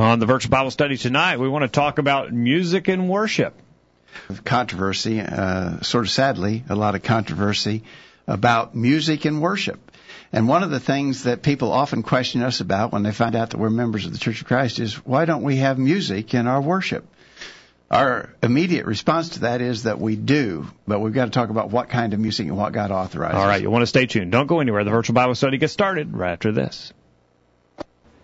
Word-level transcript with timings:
On 0.00 0.18
the 0.18 0.24
virtual 0.24 0.50
Bible 0.50 0.70
study 0.70 0.96
tonight, 0.96 1.38
we 1.38 1.46
want 1.46 1.62
to 1.62 1.68
talk 1.68 1.98
about 1.98 2.32
music 2.32 2.88
and 2.88 3.06
worship. 3.06 3.52
Controversy, 4.46 5.20
uh, 5.20 5.80
sort 5.82 6.06
of 6.06 6.10
sadly, 6.10 6.64
a 6.70 6.74
lot 6.74 6.94
of 6.94 7.02
controversy 7.02 7.84
about 8.26 8.74
music 8.74 9.26
and 9.26 9.42
worship. 9.42 9.78
And 10.32 10.48
one 10.48 10.62
of 10.62 10.70
the 10.70 10.80
things 10.80 11.24
that 11.24 11.42
people 11.42 11.70
often 11.70 12.02
question 12.02 12.40
us 12.40 12.60
about 12.62 12.92
when 12.92 13.02
they 13.02 13.12
find 13.12 13.36
out 13.36 13.50
that 13.50 13.58
we're 13.58 13.68
members 13.68 14.06
of 14.06 14.12
the 14.12 14.18
Church 14.18 14.40
of 14.40 14.46
Christ 14.46 14.78
is 14.78 14.94
why 15.04 15.26
don't 15.26 15.42
we 15.42 15.56
have 15.56 15.78
music 15.78 16.32
in 16.32 16.46
our 16.46 16.62
worship? 16.62 17.06
Our 17.90 18.30
immediate 18.42 18.86
response 18.86 19.30
to 19.30 19.40
that 19.40 19.60
is 19.60 19.82
that 19.82 20.00
we 20.00 20.16
do, 20.16 20.66
but 20.86 21.00
we've 21.00 21.12
got 21.12 21.26
to 21.26 21.30
talk 21.30 21.50
about 21.50 21.70
what 21.70 21.90
kind 21.90 22.14
of 22.14 22.20
music 22.20 22.46
and 22.46 22.56
what 22.56 22.72
God 22.72 22.90
authorizes. 22.90 23.36
All 23.36 23.46
right, 23.46 23.60
you 23.60 23.70
want 23.70 23.82
to 23.82 23.86
stay 23.86 24.06
tuned. 24.06 24.32
Don't 24.32 24.46
go 24.46 24.60
anywhere. 24.60 24.82
The 24.82 24.92
virtual 24.92 25.12
Bible 25.12 25.34
study 25.34 25.58
gets 25.58 25.74
started 25.74 26.16
right 26.16 26.32
after 26.32 26.52
this. 26.52 26.94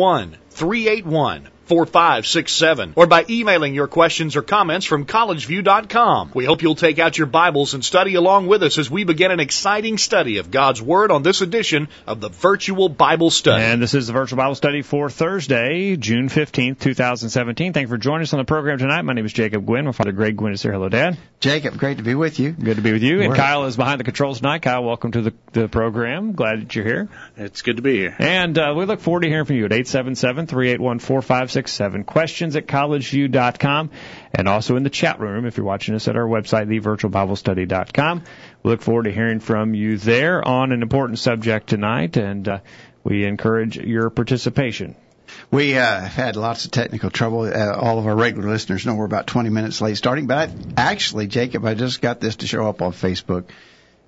381 0.00 1.50
4567 1.70 2.94
or 2.96 3.06
by 3.06 3.24
emailing 3.30 3.74
your 3.74 3.86
questions 3.86 4.34
or 4.34 4.42
comments 4.42 4.84
from 4.84 5.06
collegeview.com. 5.06 6.32
We 6.34 6.44
hope 6.44 6.62
you'll 6.62 6.74
take 6.74 6.98
out 6.98 7.16
your 7.16 7.28
Bibles 7.28 7.74
and 7.74 7.84
study 7.84 8.16
along 8.16 8.48
with 8.48 8.64
us 8.64 8.76
as 8.76 8.90
we 8.90 9.04
begin 9.04 9.30
an 9.30 9.38
exciting 9.38 9.96
study 9.96 10.38
of 10.38 10.50
God's 10.50 10.82
Word 10.82 11.12
on 11.12 11.22
this 11.22 11.42
edition 11.42 11.86
of 12.08 12.20
the 12.20 12.28
Virtual 12.28 12.88
Bible 12.88 13.30
Study. 13.30 13.62
And 13.62 13.80
this 13.80 13.94
is 13.94 14.08
the 14.08 14.12
Virtual 14.12 14.36
Bible 14.36 14.56
Study 14.56 14.82
for 14.82 15.10
Thursday, 15.10 15.94
June 15.94 16.28
15th, 16.28 16.80
2017. 16.80 17.72
Thank 17.72 17.84
you 17.84 17.88
for 17.88 17.98
joining 17.98 18.22
us 18.22 18.32
on 18.32 18.40
the 18.40 18.44
program 18.44 18.78
tonight. 18.78 19.02
My 19.02 19.12
name 19.12 19.24
is 19.24 19.32
Jacob 19.32 19.64
Gwynn. 19.64 19.84
My 19.84 19.92
father 19.92 20.10
Greg 20.10 20.36
Gwynn 20.36 20.54
is 20.54 20.62
here. 20.62 20.72
Hello, 20.72 20.88
Dad. 20.88 21.18
Jacob, 21.38 21.78
great 21.78 21.98
to 21.98 22.02
be 22.02 22.16
with 22.16 22.40
you. 22.40 22.50
Good 22.50 22.76
to 22.76 22.82
be 22.82 22.90
with 22.90 23.04
you. 23.04 23.22
And 23.22 23.32
Kyle 23.32 23.66
is 23.66 23.76
behind 23.76 24.00
the 24.00 24.04
controls 24.04 24.38
tonight. 24.38 24.62
Kyle, 24.62 24.82
welcome 24.82 25.12
to 25.12 25.22
the, 25.22 25.34
the 25.52 25.68
program. 25.68 26.32
Glad 26.32 26.62
that 26.62 26.74
you're 26.74 26.84
here. 26.84 27.08
It's 27.36 27.62
good 27.62 27.76
to 27.76 27.82
be 27.82 27.96
here. 27.96 28.16
And 28.18 28.58
uh, 28.58 28.74
we 28.76 28.86
look 28.86 28.98
forward 28.98 29.20
to 29.20 29.28
hearing 29.28 29.44
from 29.44 29.54
you 29.54 29.66
at 29.66 29.72
877 29.72 30.48
381 30.48 30.98
4567. 30.98 31.59
Questions 32.04 32.56
at 32.56 32.66
collegeview.com 32.66 33.90
and 34.34 34.48
also 34.48 34.76
in 34.76 34.82
the 34.82 34.90
chat 34.90 35.20
room 35.20 35.46
if 35.46 35.56
you're 35.56 35.66
watching 35.66 35.94
us 35.94 36.08
at 36.08 36.16
our 36.16 36.26
website, 36.26 36.66
thevirtualbiblestudy.com. 36.68 38.22
We 38.62 38.70
look 38.70 38.82
forward 38.82 39.04
to 39.04 39.12
hearing 39.12 39.40
from 39.40 39.74
you 39.74 39.96
there 39.96 40.46
on 40.46 40.72
an 40.72 40.82
important 40.82 41.18
subject 41.18 41.68
tonight, 41.68 42.16
and 42.16 42.48
uh, 42.48 42.58
we 43.04 43.24
encourage 43.24 43.76
your 43.76 44.10
participation. 44.10 44.96
We 45.50 45.76
uh, 45.76 46.00
had 46.00 46.36
lots 46.36 46.64
of 46.64 46.70
technical 46.70 47.10
trouble. 47.10 47.42
Uh, 47.42 47.74
all 47.74 47.98
of 47.98 48.06
our 48.06 48.16
regular 48.16 48.48
listeners 48.48 48.84
know 48.84 48.94
we're 48.94 49.04
about 49.04 49.26
20 49.26 49.48
minutes 49.50 49.80
late 49.80 49.96
starting, 49.96 50.26
but 50.26 50.50
I, 50.50 50.54
actually, 50.76 51.26
Jacob, 51.26 51.64
I 51.64 51.74
just 51.74 52.00
got 52.00 52.20
this 52.20 52.36
to 52.36 52.46
show 52.46 52.68
up 52.68 52.82
on 52.82 52.92
Facebook 52.92 53.44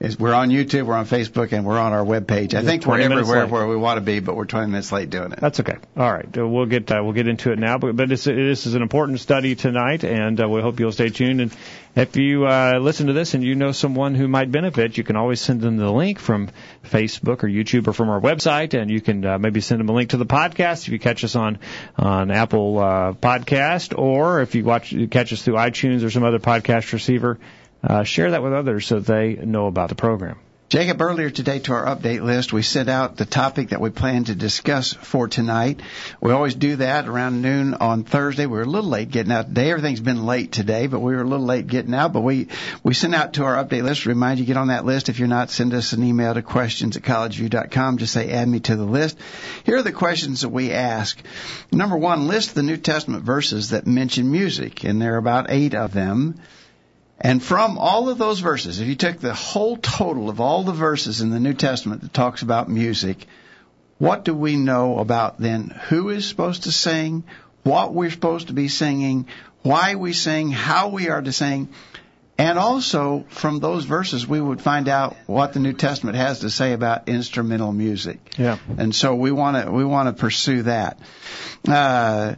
is 0.03 0.19
we're 0.19 0.35
on 0.35 0.51
YouTube, 0.51 0.87
we're 0.87 0.97
on 0.97 1.07
Facebook, 1.07 1.53
and 1.53 1.65
we're 1.65 1.79
on 1.79 1.93
our 1.93 2.05
webpage. 2.05 2.55
I 2.55 2.63
think 2.63 2.85
we're 2.85 3.01
everywhere 3.01 3.47
where 3.47 3.69
we 3.69 3.77
want 3.77 3.99
to 3.99 4.01
be, 4.01 4.19
but 4.19 4.35
we're 4.35 4.47
20 4.47 4.67
minutes 4.67 4.91
late 4.91 5.11
doing 5.11 5.31
it. 5.31 5.39
That's 5.39 5.61
okay. 5.61 5.77
All 5.97 6.13
right, 6.13 6.27
uh, 6.37 6.47
we'll 6.47 6.67
get 6.67 6.91
uh, 6.91 7.01
we'll 7.05 7.13
get 7.13 7.29
into 7.29 7.53
it 7.53 7.59
now. 7.61 7.79
But 7.79 7.95
but 7.95 8.09
this 8.09 8.27
is 8.27 8.75
an 8.75 8.83
important 8.83 9.21
study 9.21 9.55
tonight, 9.55 10.03
and 10.03 10.41
uh, 10.43 10.49
we 10.49 10.61
hope 10.61 10.81
you'll 10.81 10.91
stay 10.91 11.11
tuned. 11.11 11.41
And 11.41 11.57
if 11.95 12.17
you 12.17 12.47
uh, 12.47 12.81
listen 12.81 13.07
to 13.07 13.13
this 13.13 13.35
and 13.35 13.45
you 13.45 13.55
know 13.55 13.71
someone 13.71 14.17
who 14.17 14.27
might 14.27 14.51
benefit, 14.51 14.99
you 14.99 15.05
can 15.05 15.15
always 15.15 15.41
send 15.41 15.61
them 15.61 15.77
the 15.77 15.93
link 15.93 16.19
from 16.19 16.51
Facebook 16.85 17.45
or 17.45 17.49
YouTube 17.49 17.87
or 17.87 17.93
from 17.93 18.11
our 18.11 18.21
website, 18.21 18.75
and 18.75 18.91
you 18.91 19.01
can 19.01 19.25
uh, 19.25 19.39
maybe 19.39 19.61
send 19.61 19.79
them 19.79 19.89
a 19.89 19.93
link 19.93 20.11
to 20.11 20.17
the 20.17 20.27
podcast 20.27 20.83
if 20.83 20.89
you 20.89 20.99
catch 20.99 21.23
us 21.23 21.37
on 21.37 21.61
on 21.97 22.33
Apple 22.33 22.81
uh, 22.81 23.13
Podcast, 23.13 23.97
or 23.97 24.41
if 24.41 24.57
you 24.57 24.65
watch 24.65 24.93
catch 25.13 25.33
us 25.33 25.43
through 25.43 25.55
iTunes 25.55 26.05
or 26.05 26.11
some 26.11 26.25
other 26.25 26.41
podcast 26.41 26.93
receiver 26.93 27.39
uh, 27.83 28.05
share 28.05 28.31
that 28.31 28.43
with 28.43 28.53
others 28.53 28.87
so 28.87 29.01
they 29.01 29.37
know 29.37 29.67
about 29.67 29.89
the 29.89 29.95
program. 29.95 30.39
Jacob, 30.73 31.03
earlier 31.03 31.29
today 31.29 31.59
to 31.59 31.75
our 31.75 31.85
update 31.85 32.23
list, 32.23 32.51
we 32.51 32.63
sent 32.63 32.89
out 32.89 33.19
the 33.19 33.27
topic 33.27 33.69
that 33.69 33.81
we 33.83 33.91
plan 33.91 34.25
to 34.25 34.35
discuss 34.35 34.95
for 34.95 35.29
tonight. 35.29 35.83
We 36.19 36.33
always 36.33 36.55
do 36.55 36.77
that 36.77 37.07
around 37.07 37.43
noon 37.43 37.75
on 37.75 38.05
Thursday. 38.05 38.47
We 38.47 38.57
were 38.57 38.63
a 38.63 38.65
little 38.65 38.89
late 38.89 39.11
getting 39.11 39.33
out 39.33 39.49
today. 39.49 39.71
Everything's 39.71 40.01
been 40.01 40.25
late 40.25 40.51
today, 40.51 40.87
but 40.87 41.01
we 41.01 41.15
were 41.15 41.21
a 41.21 41.29
little 41.29 41.45
late 41.45 41.67
getting 41.67 41.93
out. 41.93 42.15
But 42.15 42.23
we, 42.23 42.49
we 42.83 42.95
sent 42.95 43.15
out 43.15 43.35
to 43.35 43.45
our 43.45 43.63
update 43.63 43.83
list. 43.83 44.07
Remind 44.07 44.39
you, 44.39 44.47
get 44.47 44.57
on 44.57 44.69
that 44.69 44.87
list. 44.87 45.11
If 45.11 45.19
you're 45.19 45.29
not, 45.29 45.51
send 45.51 45.75
us 45.75 45.93
an 45.93 46.03
email 46.03 46.33
to 46.33 46.41
questions 46.41 46.97
at 46.97 47.03
collegeview.com. 47.03 47.99
Just 47.99 48.15
say, 48.15 48.31
add 48.31 48.49
me 48.49 48.61
to 48.61 48.75
the 48.75 48.87
list. 48.87 49.19
Here 49.65 49.77
are 49.77 49.83
the 49.83 49.93
questions 49.93 50.41
that 50.41 50.49
we 50.49 50.73
ask. 50.73 51.23
Number 51.71 51.99
one, 51.99 52.29
list 52.29 52.55
the 52.55 52.63
New 52.63 52.79
Testament 52.79 53.25
verses 53.25 53.71
that 53.71 53.87
mention 53.87 54.33
music, 54.33 54.85
and 54.85 55.03
there 55.03 55.17
are 55.17 55.19
about 55.19 55.51
eight 55.51 55.75
of 55.75 55.93
them. 55.93 56.41
And 57.25 57.41
from 57.41 57.79
all 57.79 58.09
of 58.09 58.19
those 58.19 58.41
verses, 58.41 58.81
if 58.81 58.89
you 58.89 58.97
took 58.97 59.21
the 59.21 59.33
whole 59.33 59.77
total 59.77 60.29
of 60.29 60.41
all 60.41 60.65
the 60.65 60.73
verses 60.73 61.21
in 61.21 61.31
the 61.31 61.39
New 61.39 61.55
Testament 61.55 62.03
that 62.03 62.13
talks 62.13 62.43
about 62.43 62.69
music, 62.69 63.27
what 63.99 64.25
do 64.25 64.35
we 64.35 64.57
know 64.57 64.99
about 64.99 65.39
then 65.39 65.69
who 65.89 66.09
is 66.09 66.29
supposed 66.29 66.65
to 66.65 66.73
sing, 66.73 67.23
what 67.63 67.95
we're 67.95 68.11
supposed 68.11 68.49
to 68.49 68.53
be 68.53 68.67
singing, 68.67 69.29
why 69.63 69.95
we 69.95 70.13
sing, 70.13 70.51
how 70.51 70.89
we 70.89 71.11
are 71.11 71.23
to 71.23 71.33
sing, 71.33 71.69
and 72.39 72.59
also 72.59 73.25
from 73.29 73.61
those 73.61 73.85
verses 73.85 74.27
we 74.27 74.41
would 74.41 74.61
find 74.61 74.89
out 74.89 75.17
what 75.27 75.53
the 75.53 75.61
New 75.61 75.75
Testament 75.75 76.17
has 76.17 76.41
to 76.41 76.51
say 76.51 76.73
about 76.73 77.09
instrumental 77.09 77.71
music. 77.71 78.19
Yeah. 78.37 78.59
And 78.79 78.93
so 78.93 79.15
we 79.15 79.31
want 79.31 79.65
to 79.65 79.71
we 79.71 79.85
want 79.85 80.09
to 80.09 80.21
pursue 80.21 80.63
that. 80.63 80.99
Uh, 81.69 82.35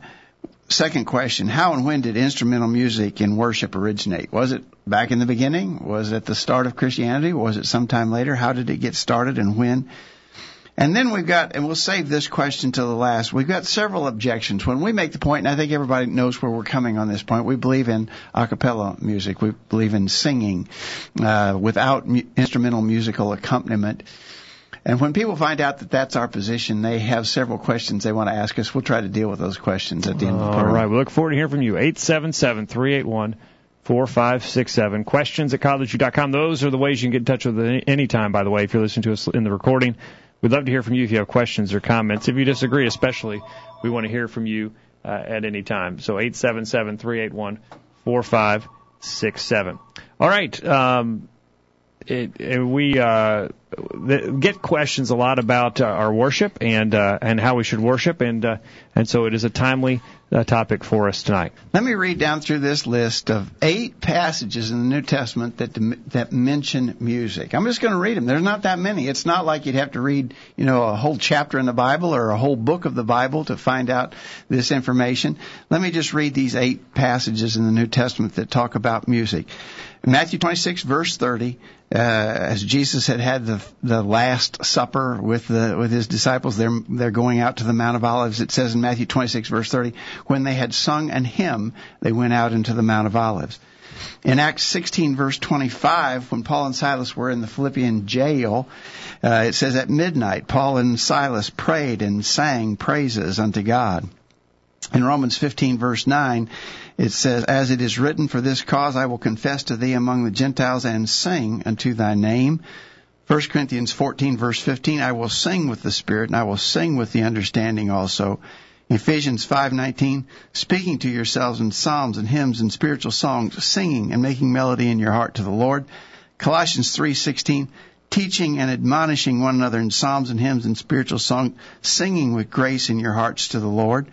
second 0.68 1.06
question, 1.06 1.48
how 1.48 1.72
and 1.72 1.86
when 1.86 2.02
did 2.02 2.18
instrumental 2.18 2.68
music 2.68 3.22
in 3.22 3.36
worship 3.36 3.74
originate? 3.76 4.30
Was 4.30 4.52
it 4.52 4.62
back 4.86 5.10
in 5.10 5.18
the 5.18 5.26
beginning? 5.26 5.84
Was 5.84 6.12
it 6.12 6.24
the 6.24 6.34
start 6.34 6.66
of 6.66 6.76
Christianity? 6.76 7.32
Was 7.32 7.56
it 7.56 7.66
sometime 7.66 8.10
later? 8.10 8.34
How 8.34 8.52
did 8.52 8.70
it 8.70 8.78
get 8.78 8.94
started 8.94 9.38
and 9.38 9.56
when? 9.56 9.90
And 10.76 10.94
then 10.94 11.10
we've 11.10 11.26
got, 11.26 11.54
and 11.54 11.66
we'll 11.66 11.76
save 11.76 12.08
this 12.08 12.26
question 12.26 12.72
till 12.72 12.88
the 12.88 12.96
last, 12.96 13.32
we've 13.32 13.46
got 13.46 13.64
several 13.64 14.08
objections. 14.08 14.66
When 14.66 14.80
we 14.80 14.90
make 14.90 15.12
the 15.12 15.20
point, 15.20 15.46
and 15.46 15.48
I 15.48 15.56
think 15.56 15.70
everybody 15.70 16.06
knows 16.06 16.42
where 16.42 16.50
we're 16.50 16.64
coming 16.64 16.98
on 16.98 17.06
this 17.06 17.22
point, 17.22 17.44
we 17.44 17.54
believe 17.54 17.88
in 17.88 18.10
a 18.34 18.48
cappella 18.48 18.96
music. 19.00 19.40
We 19.40 19.52
believe 19.68 19.94
in 19.94 20.08
singing 20.08 20.68
uh, 21.22 21.56
without 21.60 22.08
mu- 22.08 22.22
instrumental 22.36 22.82
musical 22.82 23.32
accompaniment. 23.32 24.02
And 24.84 25.00
when 25.00 25.12
people 25.12 25.36
find 25.36 25.60
out 25.60 25.78
that 25.78 25.90
that's 25.92 26.16
our 26.16 26.26
position, 26.26 26.82
they 26.82 26.98
have 26.98 27.28
several 27.28 27.58
questions 27.58 28.02
they 28.02 28.12
want 28.12 28.28
to 28.28 28.34
ask 28.34 28.58
us. 28.58 28.74
We'll 28.74 28.82
try 28.82 29.00
to 29.00 29.08
deal 29.08 29.28
with 29.28 29.38
those 29.38 29.56
questions 29.56 30.08
at 30.08 30.18
the 30.18 30.26
end 30.26 30.36
of 30.36 30.40
the 30.40 30.50
program. 30.50 30.68
All 30.68 30.74
right. 30.74 30.90
We 30.90 30.96
look 30.96 31.08
forward 31.08 31.30
to 31.30 31.36
hearing 31.36 31.50
from 31.50 31.62
you. 31.62 31.76
877 31.76 32.66
381 32.66 33.36
4567. 33.84 35.04
Questions 35.04 35.54
at 35.54 35.60
collegeview.com. 35.60 36.32
Those 36.32 36.64
are 36.64 36.70
the 36.70 36.78
ways 36.78 37.02
you 37.02 37.06
can 37.06 37.12
get 37.12 37.18
in 37.18 37.24
touch 37.24 37.44
with 37.44 37.58
us 37.58 37.82
anytime, 37.86 38.32
by 38.32 38.42
the 38.42 38.50
way, 38.50 38.64
if 38.64 38.72
you're 38.72 38.82
listening 38.82 39.04
to 39.04 39.12
us 39.12 39.28
in 39.28 39.44
the 39.44 39.52
recording. 39.52 39.96
We'd 40.40 40.52
love 40.52 40.64
to 40.64 40.70
hear 40.70 40.82
from 40.82 40.94
you 40.94 41.04
if 41.04 41.10
you 41.10 41.18
have 41.18 41.28
questions 41.28 41.72
or 41.72 41.80
comments. 41.80 42.28
If 42.28 42.36
you 42.36 42.44
disagree, 42.44 42.86
especially, 42.86 43.42
we 43.82 43.90
want 43.90 44.04
to 44.04 44.10
hear 44.10 44.28
from 44.28 44.46
you 44.46 44.72
uh, 45.04 45.08
at 45.08 45.44
any 45.44 45.62
time. 45.62 45.98
So 45.98 46.18
877 46.18 46.98
381 46.98 47.60
4567. 48.04 49.78
All 50.20 50.28
right. 50.28 50.64
Um, 50.64 51.28
it, 52.06 52.40
it, 52.40 52.62
we 52.62 52.98
uh, 52.98 53.48
get 54.38 54.60
questions 54.60 55.10
a 55.10 55.16
lot 55.16 55.38
about 55.38 55.80
uh, 55.80 55.86
our 55.86 56.12
worship 56.12 56.58
and 56.60 56.94
uh, 56.94 57.18
and 57.22 57.40
how 57.40 57.54
we 57.54 57.64
should 57.64 57.80
worship, 57.80 58.20
and 58.20 58.44
uh, 58.44 58.56
and 58.94 59.08
so 59.08 59.24
it 59.24 59.32
is 59.32 59.44
a 59.44 59.50
timely 59.50 60.02
uh, 60.32 60.44
topic 60.44 60.82
for 60.82 61.08
us 61.08 61.22
tonight. 61.22 61.52
Let 61.72 61.84
me 61.84 61.94
read 61.94 62.18
down 62.18 62.40
through 62.40 62.60
this 62.60 62.86
list 62.86 63.30
of 63.30 63.50
eight 63.62 64.00
passages 64.00 64.70
in 64.70 64.78
the 64.78 64.96
New 64.96 65.02
Testament 65.02 65.58
that 65.58 65.74
that 66.10 66.32
mention 66.32 66.96
music. 67.00 67.54
I'm 67.54 67.64
just 67.64 67.80
going 67.80 67.92
to 67.92 67.98
read 67.98 68.16
them. 68.16 68.26
There's 68.26 68.42
not 68.42 68.62
that 68.62 68.78
many. 68.78 69.06
It's 69.08 69.26
not 69.26 69.46
like 69.46 69.66
you'd 69.66 69.74
have 69.76 69.92
to 69.92 70.00
read 70.00 70.34
you 70.56 70.64
know 70.64 70.82
a 70.84 70.96
whole 70.96 71.16
chapter 71.16 71.58
in 71.58 71.66
the 71.66 71.72
Bible 71.72 72.14
or 72.14 72.30
a 72.30 72.38
whole 72.38 72.56
book 72.56 72.84
of 72.84 72.94
the 72.94 73.04
Bible 73.04 73.44
to 73.46 73.56
find 73.56 73.90
out 73.90 74.14
this 74.48 74.72
information. 74.72 75.38
Let 75.70 75.80
me 75.80 75.90
just 75.90 76.14
read 76.14 76.34
these 76.34 76.56
eight 76.56 76.94
passages 76.94 77.56
in 77.56 77.64
the 77.64 77.72
New 77.72 77.86
Testament 77.86 78.34
that 78.34 78.50
talk 78.50 78.74
about 78.74 79.08
music. 79.08 79.46
Matthew 80.06 80.38
26 80.38 80.82
verse 80.82 81.16
30, 81.16 81.58
uh, 81.94 81.98
as 81.98 82.62
Jesus 82.62 83.06
had 83.06 83.20
had 83.20 83.46
the 83.46 83.64
the 83.84 84.02
Last 84.02 84.64
Supper 84.64 85.20
with 85.22 85.46
the 85.46 85.76
with 85.78 85.92
his 85.92 86.08
disciples, 86.08 86.56
they're 86.56 86.80
they're 86.88 87.12
going 87.12 87.38
out 87.38 87.58
to 87.58 87.64
the 87.64 87.72
Mount 87.72 87.96
of 87.96 88.02
Olives. 88.02 88.40
It 88.40 88.50
says 88.50 88.74
in 88.74 88.80
Matthew 88.80 89.06
26 89.06 89.48
verse 89.48 89.70
30, 89.70 89.92
when 90.26 90.42
they 90.42 90.54
had 90.54 90.74
sung 90.74 91.10
an 91.10 91.24
hymn, 91.24 91.72
they 92.00 92.10
went 92.10 92.32
out 92.32 92.52
into 92.52 92.74
the 92.74 92.82
Mount 92.82 93.06
of 93.06 93.14
Olives. 93.14 93.60
In 94.24 94.40
Acts 94.40 94.64
16 94.64 95.14
verse 95.14 95.38
25, 95.38 96.32
when 96.32 96.42
Paul 96.42 96.66
and 96.66 96.74
Silas 96.74 97.16
were 97.16 97.30
in 97.30 97.40
the 97.40 97.46
Philippian 97.46 98.08
jail, 98.08 98.68
uh, 99.22 99.44
it 99.46 99.54
says 99.54 99.76
at 99.76 99.88
midnight, 99.88 100.48
Paul 100.48 100.78
and 100.78 100.98
Silas 100.98 101.48
prayed 101.48 102.02
and 102.02 102.26
sang 102.26 102.76
praises 102.76 103.38
unto 103.38 103.62
God. 103.62 104.08
In 104.92 105.04
Romans 105.04 105.38
15 105.38 105.78
verse 105.78 106.08
9, 106.08 106.50
it 106.96 107.12
says, 107.12 107.44
As 107.44 107.70
it 107.70 107.80
is 107.80 107.98
written, 107.98 108.28
for 108.28 108.40
this 108.40 108.62
cause 108.62 108.96
I 108.96 109.06
will 109.06 109.18
confess 109.18 109.64
to 109.64 109.76
thee 109.76 109.94
among 109.94 110.24
the 110.24 110.30
Gentiles 110.30 110.84
and 110.84 111.08
sing 111.08 111.62
unto 111.66 111.94
thy 111.94 112.14
name. 112.14 112.60
1 113.26 113.40
Corinthians 113.50 113.90
14 113.90 114.36
verse 114.36 114.60
15, 114.60 115.00
I 115.00 115.12
will 115.12 115.30
sing 115.30 115.68
with 115.68 115.82
the 115.82 115.90
Spirit 115.90 116.28
and 116.28 116.36
I 116.36 116.42
will 116.42 116.58
sing 116.58 116.96
with 116.96 117.12
the 117.12 117.22
understanding 117.22 117.90
also. 117.90 118.38
Ephesians 118.90 119.46
5:19, 119.46 120.24
speaking 120.52 120.98
to 120.98 121.08
yourselves 121.08 121.58
in 121.58 121.72
psalms 121.72 122.18
and 122.18 122.28
hymns 122.28 122.60
and 122.60 122.70
spiritual 122.70 123.12
songs, 123.12 123.64
singing 123.64 124.12
and 124.12 124.20
making 124.20 124.52
melody 124.52 124.90
in 124.90 124.98
your 124.98 125.12
heart 125.12 125.36
to 125.36 125.42
the 125.42 125.50
Lord. 125.50 125.86
Colossians 126.36 126.94
3:16, 126.94 127.68
teaching 128.10 128.58
and 128.58 128.70
admonishing 128.70 129.40
one 129.40 129.54
another 129.54 129.80
in 129.80 129.90
psalms 129.90 130.28
and 130.28 130.38
hymns 130.38 130.66
and 130.66 130.76
spiritual 130.76 131.18
songs, 131.18 131.56
singing 131.80 132.34
with 132.34 132.50
grace 132.50 132.90
in 132.90 132.98
your 132.98 133.14
hearts 133.14 133.48
to 133.48 133.58
the 133.58 133.66
Lord. 133.66 134.06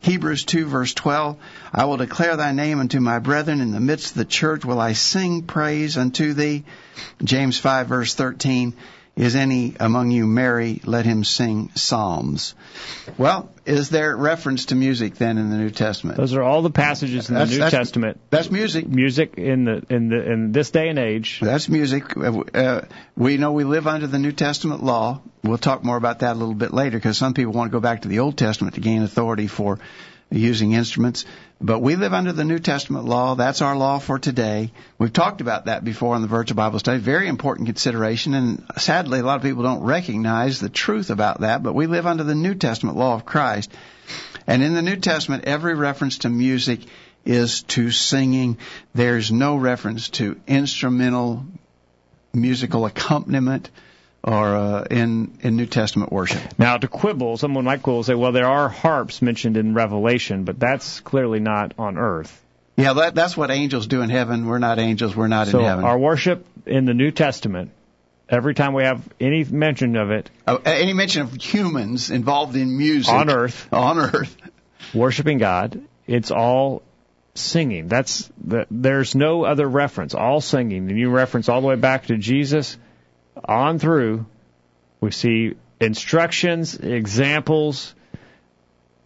Hebrews 0.00 0.44
2 0.44 0.66
verse 0.66 0.94
12, 0.94 1.36
I 1.72 1.84
will 1.84 1.96
declare 1.96 2.36
thy 2.36 2.52
name 2.52 2.78
unto 2.78 3.00
my 3.00 3.18
brethren 3.18 3.60
in 3.60 3.72
the 3.72 3.80
midst 3.80 4.12
of 4.12 4.18
the 4.18 4.24
church 4.24 4.64
will 4.64 4.80
I 4.80 4.92
sing 4.92 5.42
praise 5.42 5.96
unto 5.96 6.32
thee. 6.32 6.64
James 7.22 7.58
5 7.58 7.88
verse 7.88 8.14
13, 8.14 8.74
is 9.16 9.34
any 9.34 9.74
among 9.80 10.10
you 10.10 10.26
merry? 10.26 10.82
Let 10.84 11.06
him 11.06 11.24
sing 11.24 11.70
psalms. 11.74 12.54
Well, 13.16 13.50
is 13.64 13.88
there 13.88 14.14
reference 14.14 14.66
to 14.66 14.74
music 14.74 15.14
then 15.14 15.38
in 15.38 15.48
the 15.48 15.56
New 15.56 15.70
Testament? 15.70 16.18
Those 16.18 16.34
are 16.34 16.42
all 16.42 16.60
the 16.60 16.70
passages 16.70 17.30
in 17.30 17.34
the 17.34 17.46
New 17.46 17.56
that's- 17.56 17.72
Testament. 17.72 18.20
That's 18.28 18.50
music. 18.50 18.86
Music 18.86 19.34
in 19.38 19.64
the 19.64 19.82
in 19.88 20.08
the 20.10 20.32
in 20.32 20.52
this 20.52 20.70
day 20.70 20.88
and 20.90 20.98
age. 20.98 21.40
That's 21.40 21.68
music. 21.70 22.14
Uh, 22.16 22.40
uh, 22.54 22.84
we 23.16 23.38
know 23.38 23.52
we 23.52 23.64
live 23.64 23.86
under 23.86 24.06
the 24.06 24.18
New 24.18 24.32
Testament 24.32 24.84
law. 24.84 25.22
We'll 25.42 25.58
talk 25.58 25.82
more 25.82 25.96
about 25.96 26.18
that 26.18 26.32
a 26.32 26.38
little 26.38 26.54
bit 26.54 26.74
later 26.74 26.98
because 26.98 27.16
some 27.16 27.32
people 27.32 27.52
want 27.54 27.70
to 27.70 27.72
go 27.72 27.80
back 27.80 28.02
to 28.02 28.08
the 28.08 28.18
Old 28.18 28.36
Testament 28.36 28.74
to 28.74 28.80
gain 28.82 29.02
authority 29.02 29.46
for 29.46 29.78
using 30.30 30.72
instruments. 30.72 31.24
But 31.60 31.80
we 31.80 31.96
live 31.96 32.12
under 32.12 32.32
the 32.32 32.44
New 32.44 32.58
Testament 32.58 33.06
law. 33.06 33.34
That's 33.34 33.62
our 33.62 33.76
law 33.76 33.98
for 33.98 34.18
today. 34.18 34.72
We've 34.98 35.12
talked 35.12 35.40
about 35.40 35.66
that 35.66 35.84
before 35.84 36.14
in 36.16 36.22
the 36.22 36.28
virtual 36.28 36.56
Bible 36.56 36.78
study. 36.78 36.98
Very 36.98 37.28
important 37.28 37.66
consideration. 37.66 38.34
And 38.34 38.64
sadly, 38.76 39.20
a 39.20 39.22
lot 39.22 39.36
of 39.36 39.42
people 39.42 39.62
don't 39.62 39.82
recognize 39.82 40.60
the 40.60 40.68
truth 40.68 41.10
about 41.10 41.40
that. 41.40 41.62
But 41.62 41.74
we 41.74 41.86
live 41.86 42.06
under 42.06 42.24
the 42.24 42.34
New 42.34 42.54
Testament 42.54 42.96
law 42.96 43.14
of 43.14 43.24
Christ. 43.24 43.72
And 44.46 44.62
in 44.62 44.74
the 44.74 44.82
New 44.82 44.96
Testament, 44.96 45.44
every 45.44 45.74
reference 45.74 46.18
to 46.18 46.28
music 46.28 46.80
is 47.24 47.62
to 47.62 47.90
singing. 47.90 48.58
There's 48.94 49.32
no 49.32 49.56
reference 49.56 50.10
to 50.10 50.38
instrumental 50.46 51.46
musical 52.34 52.84
accompaniment 52.84 53.70
or 54.26 54.56
uh, 54.56 54.84
in 54.90 55.38
in 55.40 55.56
New 55.56 55.66
Testament 55.66 56.12
worship. 56.12 56.58
Now, 56.58 56.76
to 56.76 56.88
quibble, 56.88 57.36
someone 57.36 57.64
might 57.64 57.82
quibble 57.82 57.98
and 57.98 58.06
say, 58.06 58.14
well, 58.14 58.32
there 58.32 58.48
are 58.48 58.68
harps 58.68 59.22
mentioned 59.22 59.56
in 59.56 59.72
Revelation, 59.74 60.44
but 60.44 60.58
that's 60.58 61.00
clearly 61.00 61.40
not 61.40 61.72
on 61.78 61.96
earth. 61.96 62.42
Yeah, 62.76 62.92
that, 62.92 63.14
that's 63.14 63.36
what 63.36 63.50
angels 63.50 63.86
do 63.86 64.02
in 64.02 64.10
heaven. 64.10 64.46
We're 64.46 64.58
not 64.58 64.78
angels. 64.78 65.16
We're 65.16 65.28
not 65.28 65.46
So 65.46 65.60
in 65.60 65.64
heaven. 65.64 65.84
our 65.84 65.96
worship 65.98 66.44
in 66.66 66.84
the 66.84 66.92
New 66.92 67.10
Testament, 67.10 67.70
every 68.28 68.54
time 68.54 68.74
we 68.74 68.82
have 68.82 69.00
any 69.20 69.44
mention 69.44 69.96
of 69.96 70.10
it 70.10 70.28
Uh, 70.46 70.58
any 70.64 70.92
mention 70.92 71.22
of 71.22 71.32
humans 71.32 72.10
involved 72.10 72.56
in 72.56 72.76
music 72.76 73.14
on 73.14 73.30
earth, 73.30 73.68
on 73.72 73.98
earth. 73.98 74.36
worshiping 74.92 75.38
God, 75.38 75.80
it's 76.06 76.30
all 76.30 76.82
singing. 77.34 77.88
That's 77.88 78.30
the, 78.44 78.66
there's 78.70 79.14
no 79.14 79.44
other 79.44 79.66
reference. 79.68 80.14
All 80.14 80.40
singing. 80.40 80.90
And 80.90 80.98
you 80.98 81.10
reference 81.10 81.48
all 81.48 81.60
the 81.60 81.66
way 81.68 81.76
back 81.76 82.06
to 82.06 82.16
Jesus 82.18 82.76
on 83.44 83.78
through. 83.78 84.26
We 85.00 85.10
see 85.10 85.54
instructions, 85.80 86.74
examples 86.74 87.94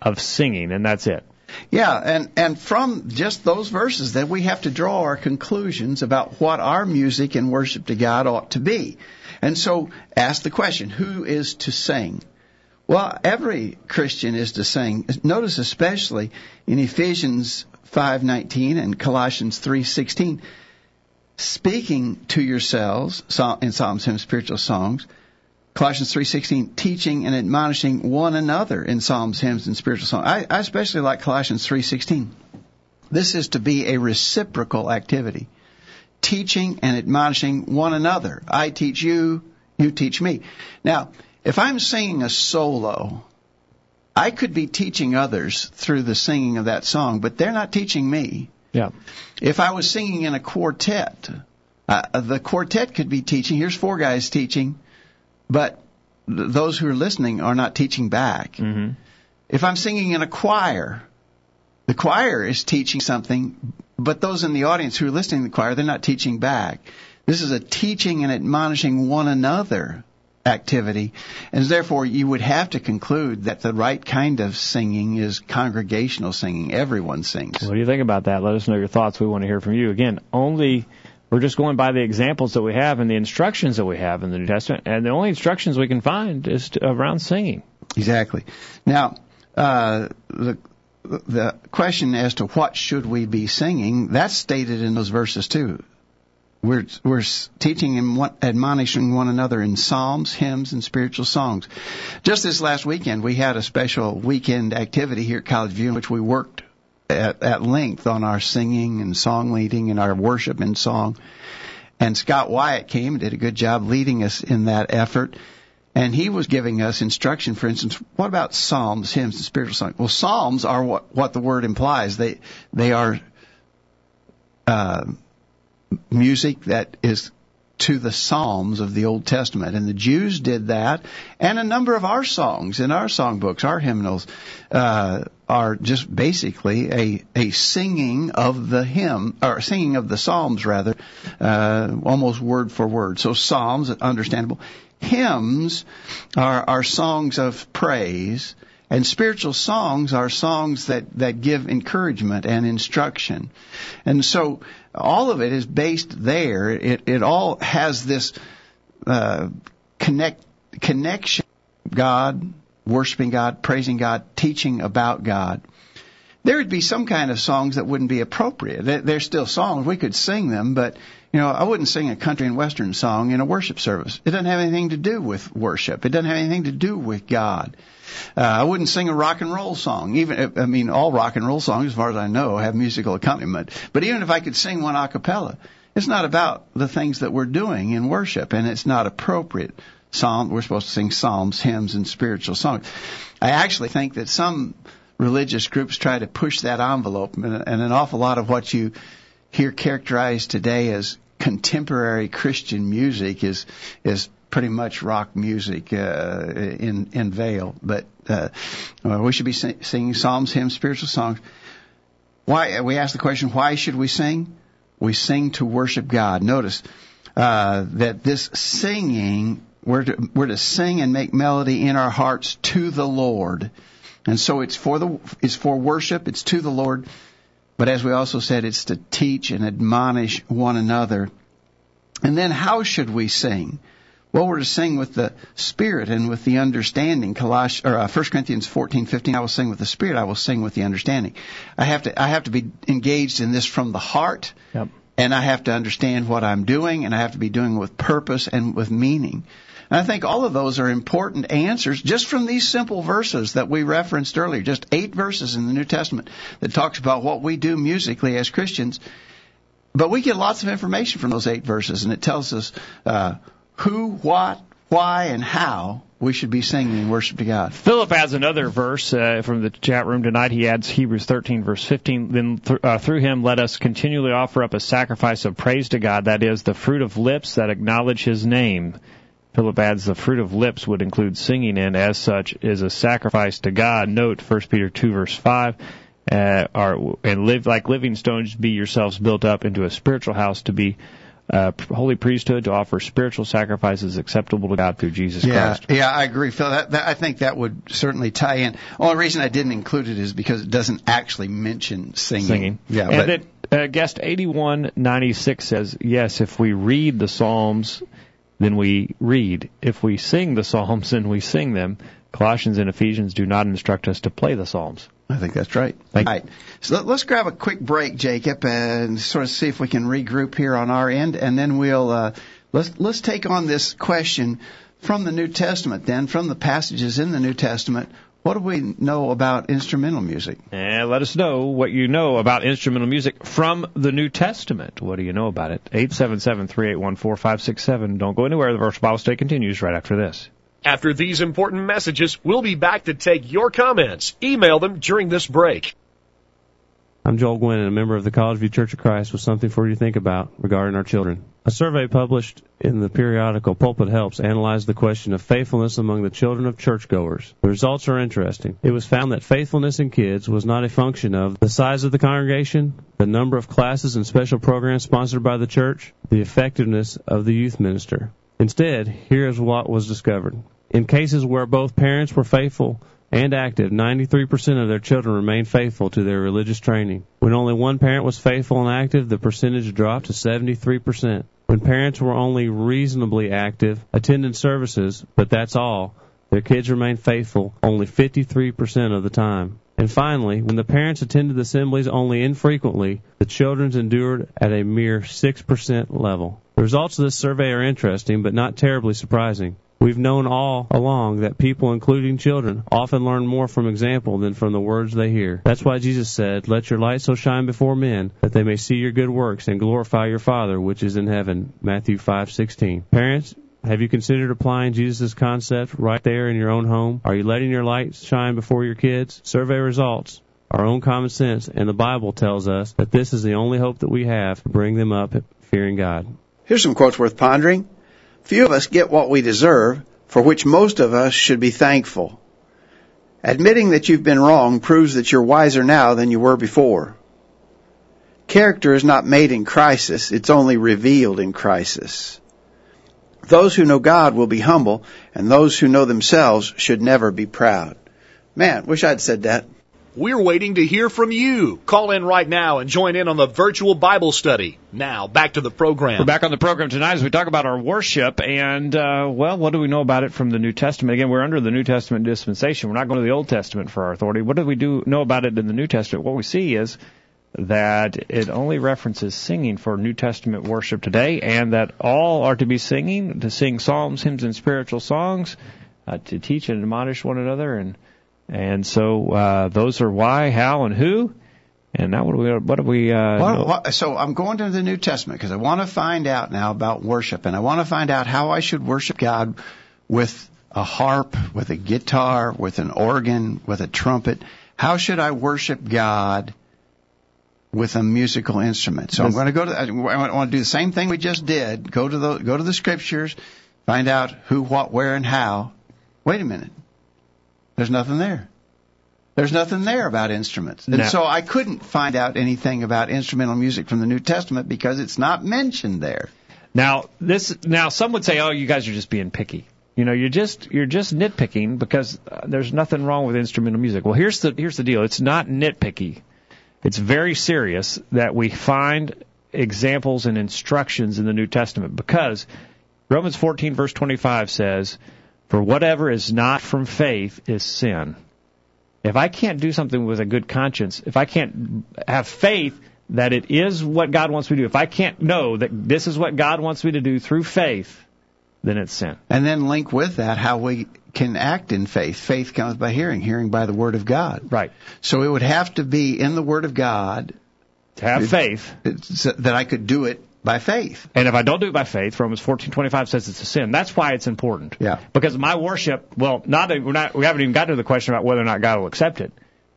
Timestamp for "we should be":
209.02-209.52, 266.20-266.62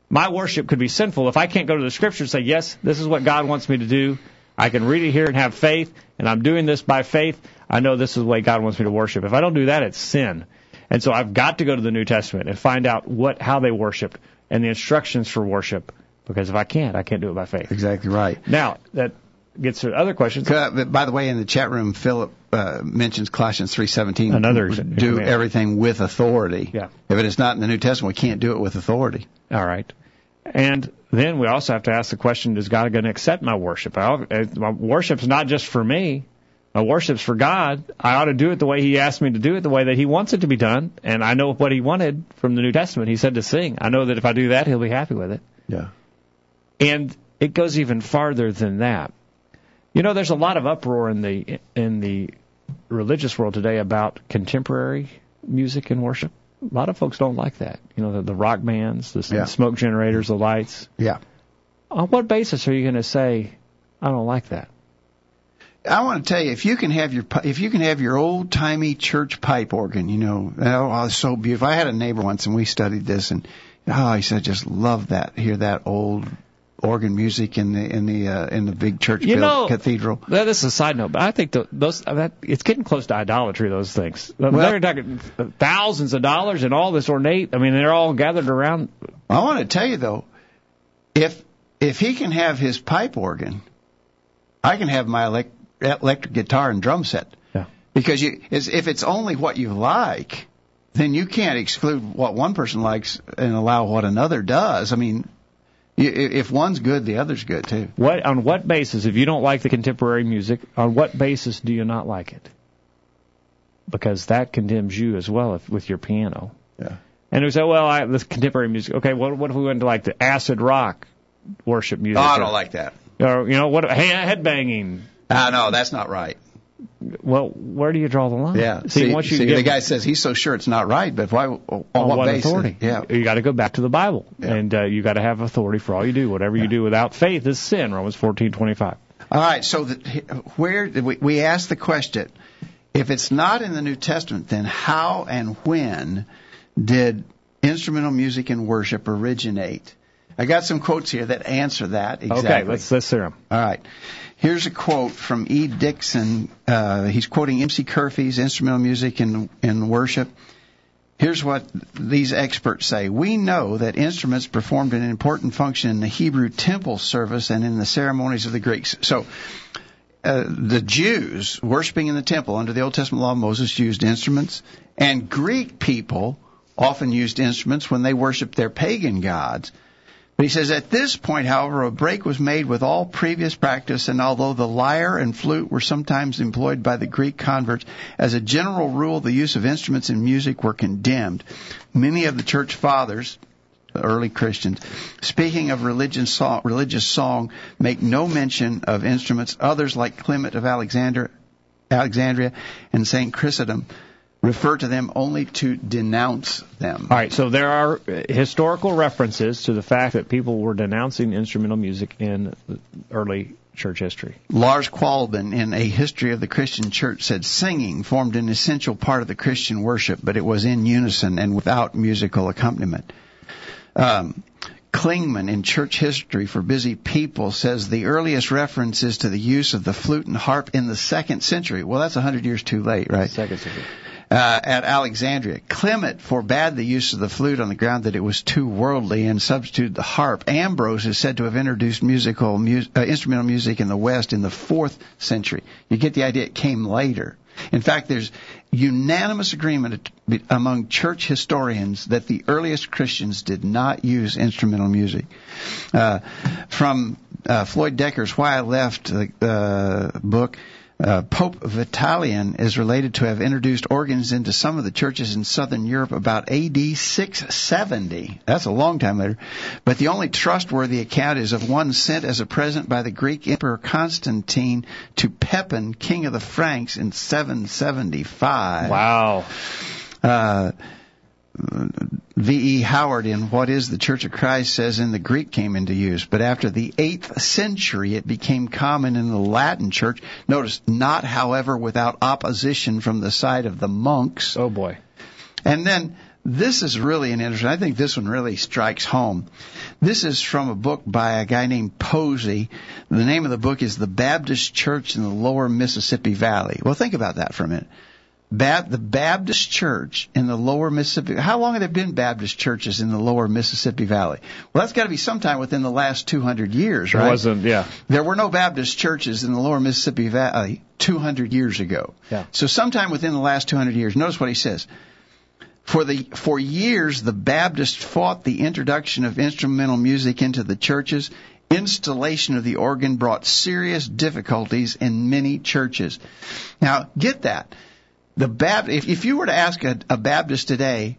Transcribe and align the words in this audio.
My 0.10 0.30
worship 0.30 0.68
could 0.68 0.80
be 0.80 0.88
sinful 0.88 1.28
if 1.28 1.38
I 1.38 1.48
can't 1.48 1.68
go 1.68 1.76
to 1.76 1.84
the 1.84 1.92
scripture 1.92 2.24
and 2.24 2.30
say, 2.32 2.42
"Yes, 2.42 2.78
this 2.84 3.00
is 3.00 3.08
what 3.08 3.24
God 3.24 3.48
wants 3.48 3.68
me 3.68 3.78
to 3.78 3.86
do." 3.86 4.18
I 4.58 4.70
can 4.70 4.86
read 4.86 5.04
it 5.04 5.12
here 5.12 5.26
and 5.26 5.36
have 5.36 5.56
faith, 5.56 5.92
and 6.20 6.30
I'm 6.30 6.44
doing 6.44 6.66
this 6.66 6.82
by 6.82 7.02
faith. 7.04 7.42
I 7.70 7.80
know 7.80 7.96
this 7.96 8.12
is 8.12 8.24
the 8.24 8.26
way 8.26 8.42
God 8.42 8.62
wants 8.62 8.78
me 8.78 8.84
to 8.84 8.92
worship. 8.92 9.24
If 9.24 9.34
I 9.34 9.42
don't 9.42 9.56
do 9.56 9.66
that, 9.66 9.82
it's 9.82 9.98
sin. 9.98 10.46
And 10.90 11.02
so 11.02 11.12
I've 11.12 11.34
got 11.34 11.58
to 11.58 11.66
go 11.66 11.76
to 11.76 11.82
the 11.82 11.90
New 11.90 12.06
Testament 12.06 12.48
and 12.50 12.58
find 12.58 12.86
out 12.86 13.08
what 13.08 13.42
how 13.42 13.60
they 13.60 13.72
worshiped 13.72 14.20
and 14.52 14.64
the 14.64 14.70
instructions 14.70 15.28
for 15.28 15.44
worship. 15.44 15.92
Because 16.26 16.50
if 16.50 16.56
I 16.56 16.64
can't, 16.64 16.96
I 16.96 17.04
can't 17.04 17.20
do 17.20 17.32
it 17.32 17.34
by 17.34 17.46
faith. 17.46 17.72
Exactly 17.72 18.10
right. 18.10 18.38
Now 18.48 18.78
that 18.94 19.14
gets 19.60 19.82
to 19.82 19.92
other 19.94 20.14
questions. 20.14 20.50
Uh, 20.50 20.86
by 20.86 21.06
the 21.06 21.12
way, 21.12 21.30
in 21.30 21.38
the 21.38 21.46
chat 21.46 21.72
room, 21.72 21.94
Philip 21.94 22.32
uh, 22.52 22.82
mentions 22.84 23.30
Colossians 23.30 23.74
three 23.74 23.88
seventeen. 23.88 24.34
Another 24.34 24.70
do 24.70 25.20
everything 25.20 25.78
with 25.78 26.02
authority. 26.02 26.72
Yeah. 26.74 26.90
If 27.10 27.18
it 27.18 27.26
is 27.26 27.38
not 27.38 27.56
in 27.56 27.62
the 27.62 27.68
New 27.68 27.78
Testament, 27.78 28.16
we 28.16 28.20
can't 28.20 28.40
do 28.40 28.52
it 28.52 28.60
with 28.60 28.76
authority. 28.76 29.28
All 29.52 29.66
right. 29.66 29.92
And 30.46 30.92
then 31.12 31.40
we 31.40 31.48
also 31.48 31.74
have 31.74 31.84
to 31.84 31.92
ask 31.92 32.12
the 32.12 32.18
question: 32.18 32.58
Is 32.58 32.70
God 32.70 32.92
going 32.92 33.06
to 33.06 33.10
accept 33.10 33.44
my 33.44 33.56
worship? 33.56 33.98
I, 33.98 34.14
uh, 34.14 34.46
my 34.56 34.72
worship's 34.72 35.26
not 35.26 35.48
just 35.48 35.66
for 35.66 35.84
me. 35.84 36.26
My 36.74 36.82
worship's 36.82 37.22
for 37.22 37.36
God. 37.36 37.84
I 38.00 38.16
ought 38.16 38.26
to 38.26 38.34
do 38.34 38.50
it 38.50 38.58
the 38.58 38.66
way 38.66 38.82
He 38.82 38.98
asked 38.98 39.22
me 39.22 39.30
to 39.30 39.40
do 39.40 39.56
it, 39.56 39.62
the 39.62 39.70
way 39.70 39.84
that 39.86 39.96
He 39.96 40.08
wants 40.08 40.34
it 40.34 40.42
to 40.42 40.48
be 40.48 40.56
done. 40.56 40.92
And 41.04 41.24
I 41.24 41.36
know 41.36 41.54
what 41.54 41.72
He 41.72 41.82
wanted 41.82 42.24
from 42.38 42.56
the 42.56 42.64
New 42.64 42.72
Testament. 42.72 43.10
He 43.10 43.16
said 43.16 43.36
to 43.36 43.44
sing. 43.44 43.78
I 43.80 43.90
know 43.90 44.06
that 44.06 44.18
if 44.18 44.26
I 44.26 44.34
do 44.34 44.50
that, 44.50 44.66
He'll 44.66 44.80
be 44.80 44.90
happy 44.90 45.14
with 45.14 45.32
it. 45.32 45.42
Yeah. 45.68 45.90
And 46.80 47.16
it 47.40 47.54
goes 47.54 47.78
even 47.78 48.02
farther 48.02 48.52
than 48.52 48.80
that. 48.80 49.14
You 49.94 50.02
know, 50.02 50.14
there's 50.14 50.32
a 50.32 50.36
lot 50.36 50.58
of 50.58 50.66
uproar 50.66 51.10
in 51.10 51.22
the 51.22 51.60
in 51.76 52.00
the 52.00 52.32
religious 52.90 53.38
world 53.38 53.54
today 53.54 53.78
about 53.78 54.20
contemporary 54.30 55.10
music 55.48 55.92
and 55.92 56.02
worship. 56.02 56.32
A 56.72 56.74
lot 56.74 56.90
of 56.90 56.98
folks 56.98 57.18
don't 57.18 57.36
like 57.36 57.58
that. 57.58 57.80
You 57.96 58.04
know, 58.04 58.14
the, 58.14 58.22
the 58.22 58.36
rock 58.36 58.60
bands, 58.64 59.12
the, 59.12 59.20
Yeah. 59.20 59.42
the 59.42 59.48
smoke 59.48 59.76
generators, 59.76 60.28
the 60.28 60.36
lights. 60.36 60.88
Yeah. 60.98 61.18
On 61.92 62.08
what 62.08 62.28
basis 62.28 62.68
are 62.68 62.74
you 62.74 62.84
going 62.84 62.96
to 62.96 63.04
say 63.04 63.52
I 64.02 64.10
don't 64.10 64.26
like 64.26 64.50
that? 64.50 64.70
I 65.88 66.02
want 66.04 66.26
to 66.26 66.34
tell 66.34 66.42
you, 66.42 66.52
if 66.52 66.66
you 66.66 66.78
can 66.78 66.92
have 66.92 67.14
your 67.14 67.26
if 67.44 67.60
you 67.60 67.70
can 67.70 67.82
have 67.82 68.00
your 68.00 68.18
old 68.18 68.52
timey 68.52 68.96
church 68.96 69.42
pipe 69.42 69.74
organ, 69.74 70.08
you 70.10 70.18
know, 70.18 70.54
oh, 70.58 70.92
oh, 70.92 71.06
it's 71.06 71.16
so 71.16 71.36
beautiful. 71.36 71.68
I 71.68 71.74
had 71.74 71.88
a 71.88 71.94
neighbor 71.94 72.22
once, 72.22 72.46
and 72.46 72.56
we 72.56 72.64
studied 72.66 73.06
this, 73.06 73.32
and 73.32 73.46
oh, 73.88 74.14
he 74.14 74.22
said, 74.22 74.38
I 74.38 74.42
just 74.42 74.66
love 74.66 75.08
that. 75.08 75.38
Hear 75.38 75.58
that 75.58 75.82
old 75.86 76.26
organ 76.84 77.16
music 77.16 77.58
in 77.58 77.72
the 77.74 77.84
in 77.96 78.06
the 78.06 78.28
uh, 78.28 78.48
in 78.48 78.66
the 78.66 78.74
big 78.74 79.00
church 79.00 79.24
You 79.24 79.38
know- 79.38 79.68
cathedral. 79.68 80.22
That 80.28 80.48
is 80.48 80.64
a 80.64 80.72
side 80.72 80.98
note, 80.98 81.14
but 81.14 81.22
I 81.22 81.32
think 81.32 81.52
the, 81.52 81.68
those 81.72 82.04
I 82.06 82.14
mean, 82.14 82.32
it's 82.42 82.64
getting 82.64 82.84
close 82.84 83.08
to 83.08 83.16
idolatry. 83.16 83.70
Those 83.70 83.92
things. 83.92 84.32
Well, 84.38 84.52
they're 84.52 84.80
talking 84.80 85.18
thousands 85.60 86.14
of 86.14 86.22
dollars 86.22 86.64
and 86.64 86.74
all 86.74 86.92
this 86.92 87.10
ornate. 87.10 87.56
I 87.56 87.58
mean, 87.58 87.74
they're 87.74 87.94
all 87.94 88.14
gathered 88.14 88.50
around. 88.50 88.90
I 89.30 89.40
want 89.40 89.60
to 89.60 89.66
tell 89.66 89.88
you 89.88 89.98
though, 89.98 90.26
if 91.16 91.42
if 91.80 92.00
he 92.00 92.14
can 92.16 92.32
have 92.32 92.60
his 92.60 92.78
pipe 92.78 93.18
organ, 93.18 93.62
I 94.64 94.78
can 94.78 94.88
have 94.90 95.08
my 95.08 95.24
elec- 95.24 95.52
electric 95.82 96.34
guitar 96.34 96.70
and 96.70 96.82
drum 96.82 97.04
set. 97.04 97.34
Yeah. 97.56 97.66
Because 97.94 98.22
you, 98.22 98.42
is- 98.52 98.68
if 98.70 98.88
it's 98.88 99.04
only 99.04 99.36
what 99.36 99.58
you 99.58 99.74
like, 99.74 100.48
then 100.94 101.14
you 101.14 101.26
can't 101.26 101.58
exclude 101.58 102.14
what 102.14 102.36
one 102.36 102.54
person 102.54 102.82
likes 102.82 103.20
and 103.38 103.54
allow 103.54 103.86
what 103.86 104.06
another 104.06 104.42
does. 104.42 104.94
I 104.94 104.96
mean, 104.96 105.28
if 105.96 106.52
one's 106.52 106.80
good, 106.80 107.06
the 107.06 107.18
other's 107.18 107.44
good 107.44 107.68
too. 107.68 107.90
What 107.96 108.26
on 108.26 108.44
what 108.44 108.68
basis, 108.68 109.06
if 109.06 109.16
you 109.16 109.26
don't 109.26 109.44
like 109.44 109.62
the 109.62 109.70
contemporary 109.70 110.24
music, 110.24 110.62
on 110.76 110.96
what 110.96 111.18
basis 111.18 111.60
do 111.60 111.74
you 111.74 111.86
not 111.86 112.08
like 112.08 112.34
it? 112.34 112.50
Because 113.90 114.28
that 114.28 114.54
condemns 114.54 114.98
you 114.98 115.18
as 115.18 115.30
well 115.30 115.56
if, 115.56 115.70
with 115.70 115.90
your 115.90 115.98
piano. 115.98 116.52
Yeah. 116.80 116.96
And 117.32 117.44
we 117.44 117.52
say, 117.52 117.64
well, 117.64 117.86
I, 117.86 118.06
this 118.06 118.24
contemporary 118.24 118.70
music. 118.70 118.96
Okay, 118.96 119.14
what 119.14 119.38
what 119.38 119.52
if 119.52 119.56
we 119.56 119.64
went 119.64 119.82
to 119.82 119.86
like 119.86 120.04
the 120.04 120.22
acid 120.22 120.62
rock 120.62 121.08
worship 121.66 122.00
music? 122.00 122.20
Oh, 122.20 122.26
I 122.26 122.40
don't 122.40 122.54
like 122.54 122.72
that. 122.72 122.94
Or 123.20 123.48
you 123.48 123.58
know 123.58 123.68
what? 123.68 123.92
Hey, 123.92 124.10
headbanging. 124.10 125.02
Ah, 125.30 125.50
no, 125.52 125.72
that's 125.72 125.92
not 125.92 126.10
right. 126.10 126.38
Well, 127.24 127.50
where 127.50 127.94
do 127.94 128.00
you 128.00 128.10
draw 128.10 128.28
the 128.28 128.36
line? 128.36 128.60
Yeah. 128.60 128.82
See, 128.88 129.14
once 129.14 129.32
you 129.32 129.38
see, 129.38 129.46
get 129.46 129.56
the 129.56 129.64
guy 129.64 129.80
says 129.80 130.04
he's 130.04 130.22
so 130.22 130.34
sure 130.34 130.56
it's 130.56 130.68
not 130.68 130.88
right, 130.90 131.16
but 131.16 131.32
why? 131.32 131.48
On, 131.48 131.62
on 131.70 131.86
what, 131.94 132.18
what 132.18 132.26
basis? 132.26 132.46
authority? 132.52 132.76
Yeah. 132.82 133.04
You 133.10 133.24
got 133.24 133.36
to 133.36 133.42
go 133.42 133.54
back 133.54 133.74
to 133.74 133.82
the 133.82 133.90
Bible, 133.90 134.26
Yeah. 134.40 134.54
and 134.54 134.74
uh, 134.74 134.84
you 134.84 135.02
got 135.02 135.14
to 135.14 135.22
have 135.22 135.40
authority 135.40 135.80
for 135.80 135.96
all 135.96 136.06
you 136.06 136.12
do. 136.12 136.30
Whatever 136.30 136.58
you 136.58 136.68
do 136.68 136.84
without 136.84 137.16
faith 137.16 137.48
is 137.48 137.60
sin. 137.60 137.94
Romans 137.94 138.16
fourteen 138.16 138.52
twenty 138.52 138.74
five. 138.74 138.98
All 139.32 139.42
right. 139.42 139.64
So 139.64 139.86
the, 139.86 139.96
where 140.58 140.86
we, 140.88 141.16
we 141.16 141.42
asked 141.42 141.70
the 141.70 141.78
question: 141.78 142.30
If 142.94 143.10
it's 143.10 143.32
not 143.32 143.62
in 143.62 143.74
the 143.74 143.82
New 143.82 143.96
Testament, 143.96 144.50
then 144.50 144.66
how 144.66 145.26
and 145.30 145.56
when 145.66 146.26
did 146.78 147.24
instrumental 147.62 148.12
music 148.12 148.50
and 148.50 148.68
worship 148.68 149.08
originate? 149.08 149.96
I 150.38 150.46
got 150.46 150.64
some 150.64 150.80
quotes 150.80 151.12
here 151.12 151.26
that 151.26 151.48
answer 151.48 151.88
that 151.88 152.24
exactly. 152.24 152.50
Okay, 152.50 152.64
let's 152.64 152.92
let's 152.92 153.10
hear 153.10 153.24
'em. 153.24 153.34
All 153.52 153.60
right. 153.60 153.80
Here's 154.38 154.66
a 154.66 154.72
quote 154.72 155.12
from 155.12 155.48
E. 155.50 155.68
Dixon. 155.68 156.50
Uh, 156.68 157.06
he's 157.06 157.28
quoting 157.28 157.62
M.C. 157.62 157.86
Kurfees' 157.86 158.40
instrumental 158.40 158.80
music 158.80 159.22
in, 159.22 159.50
in 159.62 159.88
worship. 159.88 160.28
Here's 161.18 161.42
what 161.46 161.64
these 161.94 162.34
experts 162.34 162.86
say. 162.86 163.08
We 163.08 163.38
know 163.38 163.78
that 163.78 163.96
instruments 163.96 164.46
performed 164.46 164.94
an 164.94 165.04
important 165.04 165.54
function 165.54 165.92
in 165.92 166.02
the 166.02 166.08
Hebrew 166.08 166.50
temple 166.50 166.98
service 166.98 167.52
and 167.52 167.64
in 167.64 167.80
the 167.80 167.86
ceremonies 167.86 168.46
of 168.46 168.52
the 168.52 168.60
Greeks. 168.60 168.98
So, 169.02 169.26
uh, 170.26 170.44
the 170.50 170.82
Jews 170.82 171.62
worshiping 171.64 172.08
in 172.08 172.16
the 172.16 172.22
temple 172.22 172.58
under 172.58 172.74
the 172.74 172.82
Old 172.82 172.96
Testament 172.96 173.22
law 173.22 173.36
Moses 173.36 173.80
used 173.80 174.04
instruments, 174.04 174.62
and 174.98 175.30
Greek 175.30 175.80
people 175.80 176.38
often 176.78 177.14
used 177.14 177.40
instruments 177.40 177.90
when 177.90 178.02
they 178.02 178.14
worshiped 178.14 178.56
their 178.56 178.70
pagan 178.70 179.22
gods. 179.22 179.72
But 180.36 180.44
he 180.44 180.50
says, 180.50 180.72
at 180.72 180.90
this 180.90 181.16
point, 181.16 181.48
however, 181.48 181.84
a 181.84 181.92
break 181.92 182.26
was 182.26 182.40
made 182.40 182.66
with 182.66 182.82
all 182.82 183.06
previous 183.06 183.54
practice, 183.54 184.08
and 184.08 184.20
although 184.20 184.54
the 184.54 184.68
lyre 184.68 185.18
and 185.18 185.36
flute 185.36 185.72
were 185.72 185.80
sometimes 185.80 186.40
employed 186.40 186.82
by 186.82 186.98
the 186.98 187.06
Greek 187.06 187.38
converts, 187.38 187.86
as 188.18 188.34
a 188.34 188.42
general 188.42 188.90
rule, 188.90 189.20
the 189.20 189.32
use 189.32 189.56
of 189.56 189.66
instruments 189.66 190.10
in 190.10 190.24
music 190.24 190.64
were 190.64 190.74
condemned. 190.74 191.44
Many 191.94 192.26
of 192.26 192.36
the 192.36 192.44
church 192.44 192.76
fathers 192.76 193.38
the 193.94 194.02
early 194.02 194.30
Christians. 194.30 194.80
Speaking 195.22 195.70
of 195.70 195.84
religious 195.84 196.32
song, 196.32 196.62
religious 196.64 197.06
song, 197.06 197.52
make 197.80 198.02
no 198.02 198.28
mention 198.28 198.84
of 198.86 199.06
instruments. 199.06 199.56
Others 199.60 199.96
like 199.96 200.18
Clement 200.18 200.56
of 200.56 200.66
Alexandria 200.66 201.30
and 202.92 203.08
Saint 203.08 203.34
Chrysostom 203.34 203.86
refer 204.44 204.78
to 204.78 204.88
them 204.88 205.12
only 205.16 205.46
to 205.46 205.76
denounce 205.78 206.60
them. 206.78 207.08
All 207.10 207.18
right, 207.18 207.32
so 207.32 207.50
there 207.50 207.70
are 207.70 208.00
historical 208.30 208.92
references 208.92 209.64
to 209.64 209.74
the 209.74 209.82
fact 209.82 210.14
that 210.14 210.30
people 210.30 210.60
were 210.60 210.74
denouncing 210.74 211.34
instrumental 211.34 211.78
music 211.78 212.16
in 212.20 212.54
early 213.10 213.54
church 213.74 214.00
history. 214.00 214.36
Lars 214.52 214.90
Qualben, 214.90 215.54
in 215.54 215.74
A 215.74 215.88
History 215.88 216.34
of 216.34 216.42
the 216.42 216.48
Christian 216.48 216.92
Church, 216.92 217.24
said 217.24 217.46
singing 217.46 218.04
formed 218.04 218.36
an 218.36 218.50
essential 218.50 218.96
part 218.96 219.22
of 219.22 219.30
the 219.30 219.36
Christian 219.36 219.82
worship, 219.82 220.20
but 220.22 220.36
it 220.38 220.46
was 220.46 220.66
in 220.66 220.86
unison 220.86 221.40
and 221.40 221.56
without 221.56 221.96
musical 221.96 222.50
accompaniment. 222.50 223.12
Um, 223.96 224.44
Klingman 224.92 225.50
in 225.50 225.64
Church 225.64 225.98
History 225.98 226.46
for 226.46 226.62
Busy 226.62 226.96
People 226.96 227.52
says 227.52 227.90
the 227.90 228.06
earliest 228.06 228.52
references 228.52 229.20
to 229.20 229.30
the 229.30 229.40
use 229.40 229.74
of 229.74 229.84
the 229.84 229.94
flute 229.94 230.28
and 230.28 230.38
harp 230.38 230.72
in 230.74 230.88
the 230.88 230.96
second 230.96 231.44
century. 231.44 231.84
Well, 231.84 232.02
that's 232.02 232.16
a 232.16 232.22
hundred 232.22 232.46
years 232.46 232.62
too 232.62 232.84
late, 232.84 233.10
right? 233.10 233.30
Second 233.30 233.58
century. 233.58 233.84
Uh, 234.34 234.60
at 234.64 234.84
Alexandria. 234.84 235.60
Clement 235.70 236.20
forbade 236.20 236.76
the 236.76 236.84
use 236.84 237.14
of 237.14 237.20
the 237.20 237.30
flute 237.30 237.60
on 237.60 237.70
the 237.70 237.76
ground 237.76 238.06
that 238.06 238.16
it 238.16 238.20
was 238.20 238.42
too 238.42 238.68
worldly 238.68 239.28
and 239.28 239.40
substituted 239.40 239.94
the 239.94 240.02
harp. 240.02 240.46
Ambrose 240.48 241.06
is 241.06 241.20
said 241.20 241.38
to 241.38 241.44
have 241.44 241.56
introduced 241.56 242.02
musical 242.02 242.58
mu- 242.58 242.82
uh, 242.96 243.04
instrumental 243.04 243.46
music 243.46 243.80
in 243.80 243.88
the 243.88 243.96
West 243.96 244.34
in 244.34 244.42
the 244.42 244.50
fourth 244.50 244.98
century. 245.20 245.62
You 245.88 245.98
get 245.98 246.16
the 246.16 246.24
idea; 246.24 246.46
it 246.46 246.56
came 246.56 246.84
later. 246.84 247.38
In 247.72 247.82
fact, 247.82 248.08
there's 248.08 248.32
unanimous 248.72 249.54
agreement 249.54 250.10
among 250.50 250.88
church 250.88 251.28
historians 251.28 252.06
that 252.06 252.26
the 252.26 252.44
earliest 252.48 252.90
Christians 252.90 253.44
did 253.44 253.64
not 253.64 254.04
use 254.04 254.36
instrumental 254.36 254.88
music. 254.88 255.28
Uh, 255.94 256.22
from 256.70 257.18
uh, 257.46 257.66
Floyd 257.66 257.98
Decker's 257.98 258.36
Why 258.36 258.56
I 258.56 258.62
Left 258.62 259.14
the 259.14 259.32
uh, 259.42 260.20
book, 260.24 260.58
uh, 261.00 261.22
Pope 261.24 261.60
Vitalian 261.60 262.60
is 262.60 262.78
related 262.78 263.16
to 263.16 263.26
have 263.26 263.42
introduced 263.42 263.88
organs 263.90 264.32
into 264.32 264.54
some 264.54 264.78
of 264.78 264.84
the 264.84 264.92
churches 264.92 265.36
in 265.36 265.44
southern 265.44 265.86
Europe 265.86 266.12
about 266.12 266.50
AD 266.50 266.78
670. 266.78 268.42
That's 268.46 268.66
a 268.66 268.72
long 268.72 269.00
time 269.00 269.18
later. 269.18 269.38
But 269.86 269.98
the 269.98 270.10
only 270.10 270.30
trustworthy 270.30 271.02
account 271.02 271.40
is 271.40 271.54
of 271.54 271.70
one 271.70 271.94
sent 271.94 272.26
as 272.26 272.40
a 272.40 272.46
present 272.46 272.88
by 272.88 273.02
the 273.02 273.12
Greek 273.12 273.48
Emperor 273.48 273.78
Constantine 273.78 274.86
to 275.18 275.30
Pepin, 275.30 275.94
king 275.94 276.26
of 276.26 276.34
the 276.34 276.40
Franks, 276.40 276.98
in 276.98 277.12
775. 277.12 278.90
Wow. 278.90 279.46
Uh, 280.22 280.72
V.E. 281.56 282.82
Howard 282.82 283.28
in 283.28 283.52
What 283.52 283.70
is 283.70 283.90
the 283.90 284.00
Church 284.00 284.26
of 284.26 284.32
Christ 284.32 284.74
says 284.74 285.00
in 285.00 285.12
the 285.12 285.20
Greek 285.20 285.52
came 285.52 285.76
into 285.76 285.94
use, 285.94 286.26
but 286.26 286.42
after 286.42 286.70
the 286.70 286.92
8th 286.98 287.40
century 287.40 288.16
it 288.16 288.26
became 288.26 288.68
common 288.68 289.16
in 289.16 289.30
the 289.30 289.38
Latin 289.38 289.92
church. 289.92 290.22
Notice, 290.48 290.82
not 290.88 291.24
however 291.24 291.78
without 291.78 292.18
opposition 292.24 293.02
from 293.02 293.22
the 293.22 293.30
side 293.30 293.68
of 293.68 293.80
the 293.80 293.88
monks. 293.88 294.58
Oh 294.58 294.70
boy. 294.70 294.98
And 295.64 295.86
then 295.86 296.18
this 296.44 296.82
is 296.82 297.00
really 297.00 297.32
an 297.32 297.40
interesting, 297.40 297.70
I 297.70 297.78
think 297.78 297.96
this 297.96 298.18
one 298.18 298.28
really 298.28 298.56
strikes 298.56 299.06
home. 299.06 299.46
This 300.02 300.24
is 300.24 300.42
from 300.42 300.70
a 300.70 300.76
book 300.76 301.04
by 301.06 301.34
a 301.34 301.46
guy 301.46 301.68
named 301.68 301.98
Posey. 302.00 302.70
The 303.10 303.26
name 303.26 303.46
of 303.46 303.52
the 303.52 303.58
book 303.58 303.82
is 303.82 303.96
The 303.96 304.08
Baptist 304.08 304.74
Church 304.74 305.16
in 305.16 305.22
the 305.22 305.30
Lower 305.30 305.70
Mississippi 305.70 306.34
Valley. 306.34 306.80
Well, 306.84 306.96
think 306.96 307.14
about 307.14 307.36
that 307.36 307.54
for 307.54 307.64
a 307.64 307.68
minute. 307.68 307.88
Bab- 308.54 308.92
the 308.92 309.00
Baptist 309.00 309.72
Church 309.72 310.30
in 310.36 310.46
the 310.46 310.56
lower 310.56 310.92
Mississippi. 310.92 311.34
How 311.34 311.58
long 311.58 311.74
have 311.74 311.80
there 311.80 311.90
been 311.90 312.12
Baptist 312.12 312.56
churches 312.56 313.02
in 313.02 313.10
the 313.10 313.18
lower 313.18 313.48
Mississippi 313.48 314.06
Valley? 314.06 314.40
Well, 314.72 314.84
that's 314.84 314.94
got 314.94 315.04
to 315.04 315.10
be 315.10 315.18
sometime 315.18 315.58
within 315.58 315.82
the 315.82 315.90
last 315.90 316.28
200 316.28 316.72
years, 316.72 317.16
right? 317.16 317.26
It 317.26 317.30
wasn't, 317.32 317.64
yeah. 317.64 317.88
There 318.10 318.24
were 318.24 318.36
no 318.36 318.50
Baptist 318.50 318.96
churches 318.96 319.44
in 319.44 319.54
the 319.54 319.60
lower 319.60 319.80
Mississippi 319.80 320.28
Valley 320.28 320.84
200 321.00 321.52
years 321.52 321.80
ago. 321.80 322.14
Yeah. 322.30 322.46
So 322.52 322.68
sometime 322.68 323.10
within 323.10 323.32
the 323.32 323.40
last 323.40 323.70
200 323.70 323.96
years. 323.96 324.16
Notice 324.16 324.40
what 324.40 324.50
he 324.50 324.56
says. 324.56 324.88
For 325.84 326.04
the 326.04 326.28
for 326.36 326.60
years, 326.60 327.24
the 327.24 327.34
Baptists 327.34 328.04
fought 328.04 328.44
the 328.44 328.62
introduction 328.62 329.26
of 329.26 329.40
instrumental 329.40 329.98
music 329.98 330.44
into 330.44 330.64
the 330.64 330.76
churches. 330.76 331.32
Installation 331.72 332.56
of 332.56 332.64
the 332.64 332.76
organ 332.76 333.16
brought 333.16 333.46
serious 333.46 334.08
difficulties 334.08 334.96
in 334.96 335.32
many 335.32 335.58
churches. 335.58 336.20
Now, 336.80 337.10
get 337.18 337.42
that 337.42 337.74
the 338.38 338.48
Bab- 338.48 338.90
if, 338.90 339.08
if 339.08 339.26
you 339.26 339.38
were 339.38 339.46
to 339.46 339.54
ask 339.54 339.84
a, 339.84 339.98
a 340.10 340.18
Baptist 340.18 340.68
today, 340.68 341.18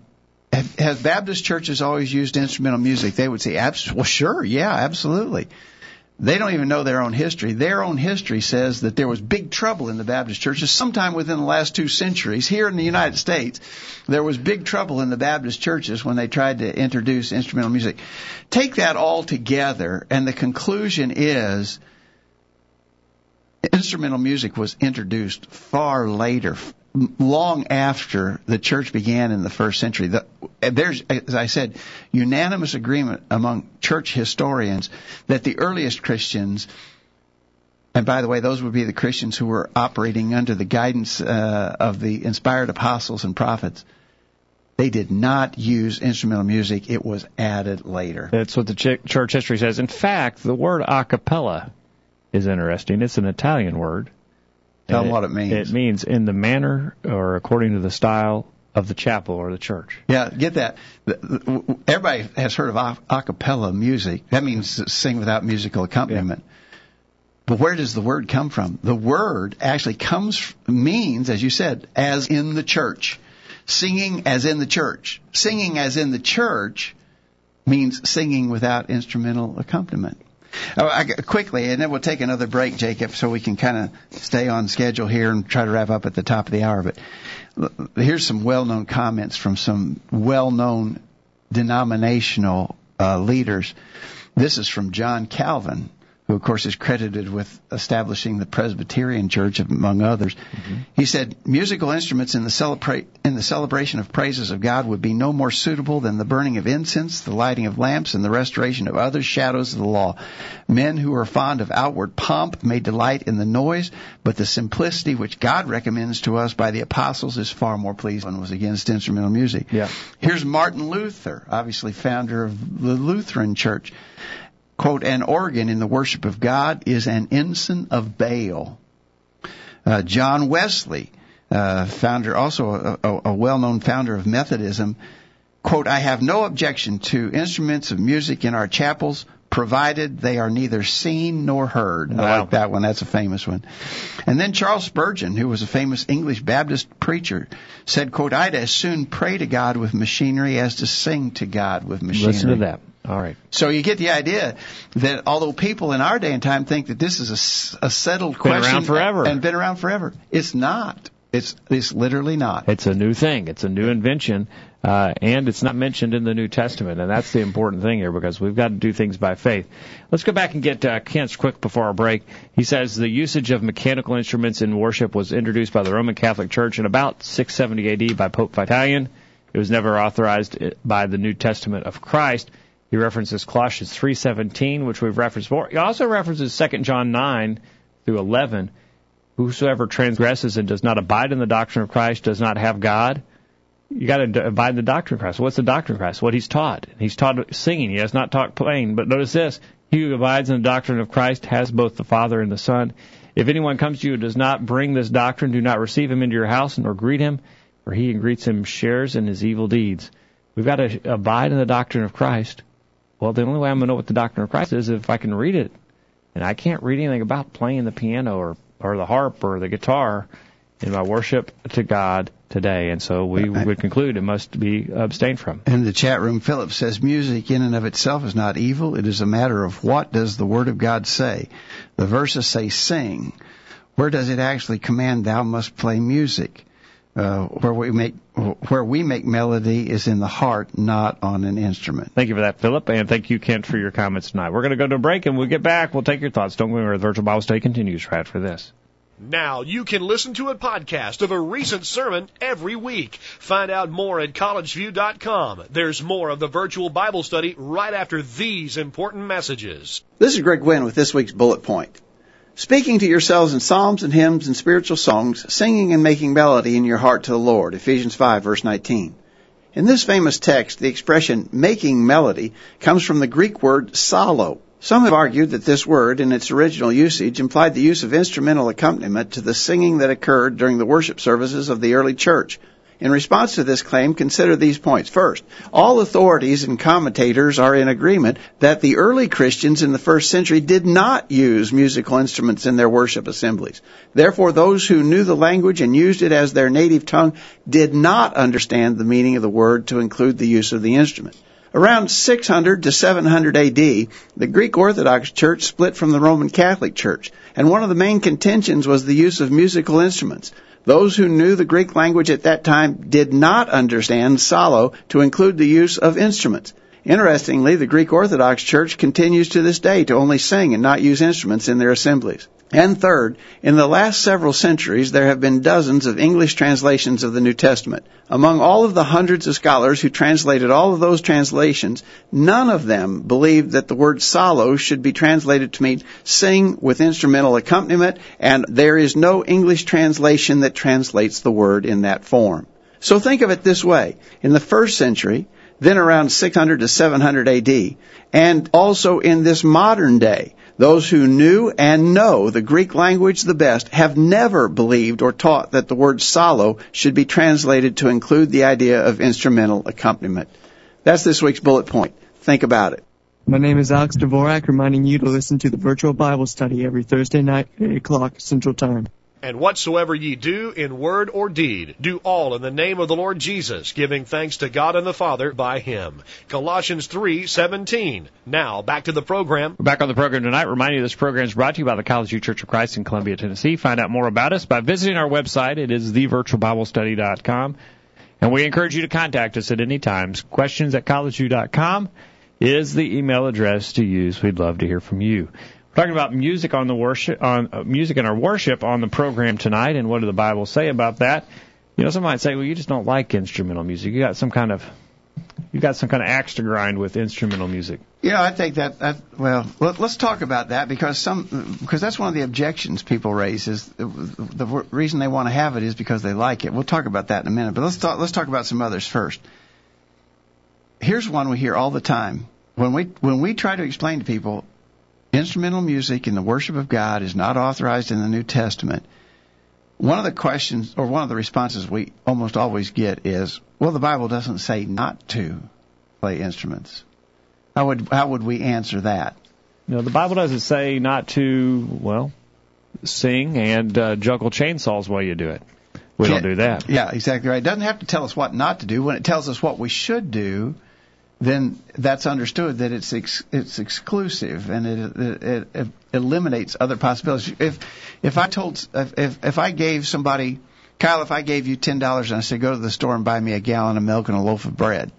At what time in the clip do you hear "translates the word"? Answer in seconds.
340.74-341.86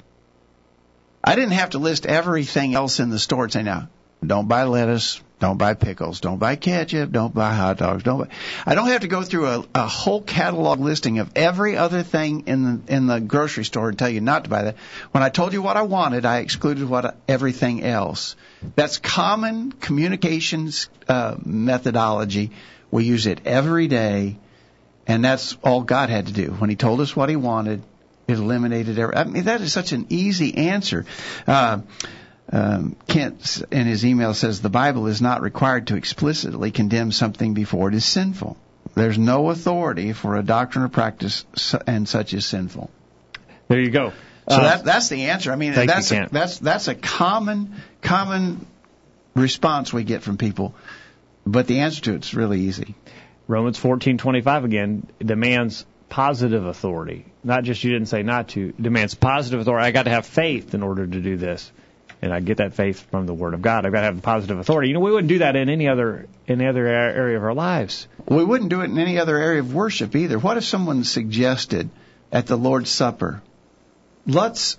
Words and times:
I 1.24 1.36
didn't 1.36 1.52
have 1.52 1.72
to 1.72 1.80
list 1.80 2.06
everything 2.06 2.76
else 2.76 3.00
in 3.00 3.10
the 3.10 3.20
store 3.20 3.44
and 3.44 3.54
say 3.54 3.64
now 3.64 3.90
don't 4.26 4.48
buy 4.48 4.64
lettuce, 4.64 5.22
don't 5.40 5.58
buy 5.58 5.74
pickles. 5.74 6.22
Don't 6.22 6.38
buy 6.38 6.56
ketchup. 6.56 7.12
Don't 7.12 7.34
buy 7.34 7.54
hot 7.54 7.78
dogs. 7.78 8.04
Don't. 8.04 8.20
Buy, 8.20 8.34
I 8.66 8.74
don't 8.74 8.88
have 8.88 9.02
to 9.02 9.08
go 9.08 9.22
through 9.22 9.48
a, 9.48 9.66
a 9.76 9.88
whole 9.88 10.22
catalog 10.22 10.80
listing 10.80 11.20
of 11.20 11.30
every 11.36 11.76
other 11.76 12.04
thing 12.04 12.48
in 12.48 12.64
the 12.64 12.94
in 12.94 13.08
the 13.08 13.20
grocery 13.20 13.66
store 13.66 13.90
and 13.90 14.00
tell 14.00 14.10
you 14.10 14.22
not 14.22 14.46
to 14.46 14.50
buy 14.50 14.64
that. 14.64 14.78
When 15.12 15.24
I 15.24 15.30
told 15.30 15.52
you 15.52 15.62
what 15.62 15.76
I 15.76 15.82
wanted, 15.82 16.26
I 16.26 16.40
excluded 16.40 16.88
what 16.88 17.18
everything 17.28 17.84
else. 17.84 18.38
That's 18.76 18.98
common 18.98 19.74
communications 19.74 20.90
uh, 21.10 21.36
methodology. 21.44 22.52
We 22.90 23.04
use 23.04 23.26
it 23.26 23.42
every 23.46 23.88
day, 23.88 24.38
and 25.06 25.26
that's 25.26 25.58
all 25.64 25.82
God 25.82 26.10
had 26.10 26.28
to 26.28 26.34
do. 26.34 26.52
When 26.52 26.70
He 26.70 26.78
told 26.78 27.02
us 27.02 27.14
what 27.14 27.28
He 27.28 27.36
wanted, 27.36 27.84
it 28.30 28.38
eliminated 28.38 28.98
every. 28.98 29.16
I 29.18 29.26
mean, 29.26 29.44
that 29.44 29.60
is 29.60 29.74
such 29.74 29.92
an 29.92 30.08
easy 30.10 30.56
answer. 30.70 31.06
Uh, 31.46 31.82
um, 32.52 32.96
Kent 33.08 33.64
in 33.72 33.88
his 33.88 34.06
email 34.06 34.34
says 34.34 34.62
the 34.62 34.70
Bible 34.70 35.08
is 35.08 35.22
not 35.22 35.42
required 35.42 35.88
to 35.88 35.96
explicitly 35.96 36.72
condemn 36.72 37.12
something 37.12 37.54
before 37.54 37.90
it 37.90 37.96
is 37.96 38.06
sinful. 38.06 38.58
There's 38.94 39.18
no 39.18 39.50
authority 39.50 40.14
for 40.14 40.36
a 40.36 40.44
doctrine 40.44 40.86
or 40.86 40.90
practice, 40.90 41.46
and 41.88 42.08
such 42.08 42.34
is 42.34 42.46
sinful. 42.46 42.90
There 43.68 43.80
you 43.80 43.90
go. 43.90 44.14
So 44.48 44.58
uh, 44.58 44.62
that, 44.62 44.86
that's 44.86 45.10
the 45.10 45.24
answer. 45.24 45.52
I 45.52 45.56
mean, 45.56 45.74
that's 45.74 46.12
a, 46.12 46.30
that's 46.32 46.60
that's 46.60 46.88
a 46.88 46.94
common 46.94 47.76
common 48.02 48.68
response 49.34 49.92
we 49.92 50.04
get 50.04 50.22
from 50.22 50.38
people, 50.38 50.76
but 51.48 51.66
the 51.66 51.80
answer 51.80 52.02
to 52.04 52.14
it's 52.14 52.36
really 52.36 52.62
easy. 52.62 52.94
Romans 53.48 53.80
14:25 53.80 54.66
again 54.66 55.08
demands 55.20 55.86
positive 56.10 56.66
authority, 56.68 57.26
not 57.44 57.64
just 57.64 57.84
you 57.84 57.92
didn't 57.92 58.08
say 58.08 58.22
not 58.22 58.50
to. 58.50 58.72
Demands 58.80 59.16
positive 59.16 59.60
authority. 59.62 59.88
I 59.88 59.92
got 59.92 60.04
to 60.04 60.12
have 60.12 60.28
faith 60.28 60.76
in 60.76 60.84
order 60.84 61.08
to 61.08 61.20
do 61.20 61.38
this 61.38 61.72
and 62.26 62.34
I 62.34 62.40
get 62.40 62.58
that 62.58 62.74
faith 62.74 63.10
from 63.12 63.26
the 63.26 63.34
Word 63.34 63.54
of 63.54 63.62
God. 63.62 63.86
I've 63.86 63.92
got 63.92 64.02
to 64.02 64.08
have 64.08 64.22
positive 64.22 64.60
authority. 64.60 64.90
You 64.90 64.96
know, 64.96 65.00
we 65.00 65.12
wouldn't 65.12 65.30
do 65.30 65.40
that 65.40 65.56
in 65.56 65.70
any 65.70 65.88
other 65.88 66.28
in 66.48 66.60
any 66.60 66.68
other 66.68 66.86
area 66.88 67.38
of 67.38 67.44
our 67.44 67.54
lives. 67.54 68.08
We 68.28 68.44
wouldn't 68.44 68.70
do 68.70 68.82
it 68.82 68.86
in 68.86 68.98
any 68.98 69.20
other 69.20 69.38
area 69.38 69.62
of 69.62 69.74
worship 69.74 70.16
either. 70.16 70.40
What 70.40 70.58
if 70.58 70.66
someone 70.66 71.04
suggested 71.04 71.90
at 72.32 72.48
the 72.48 72.58
Lord's 72.58 72.90
Supper, 72.90 73.42
let's 74.26 74.78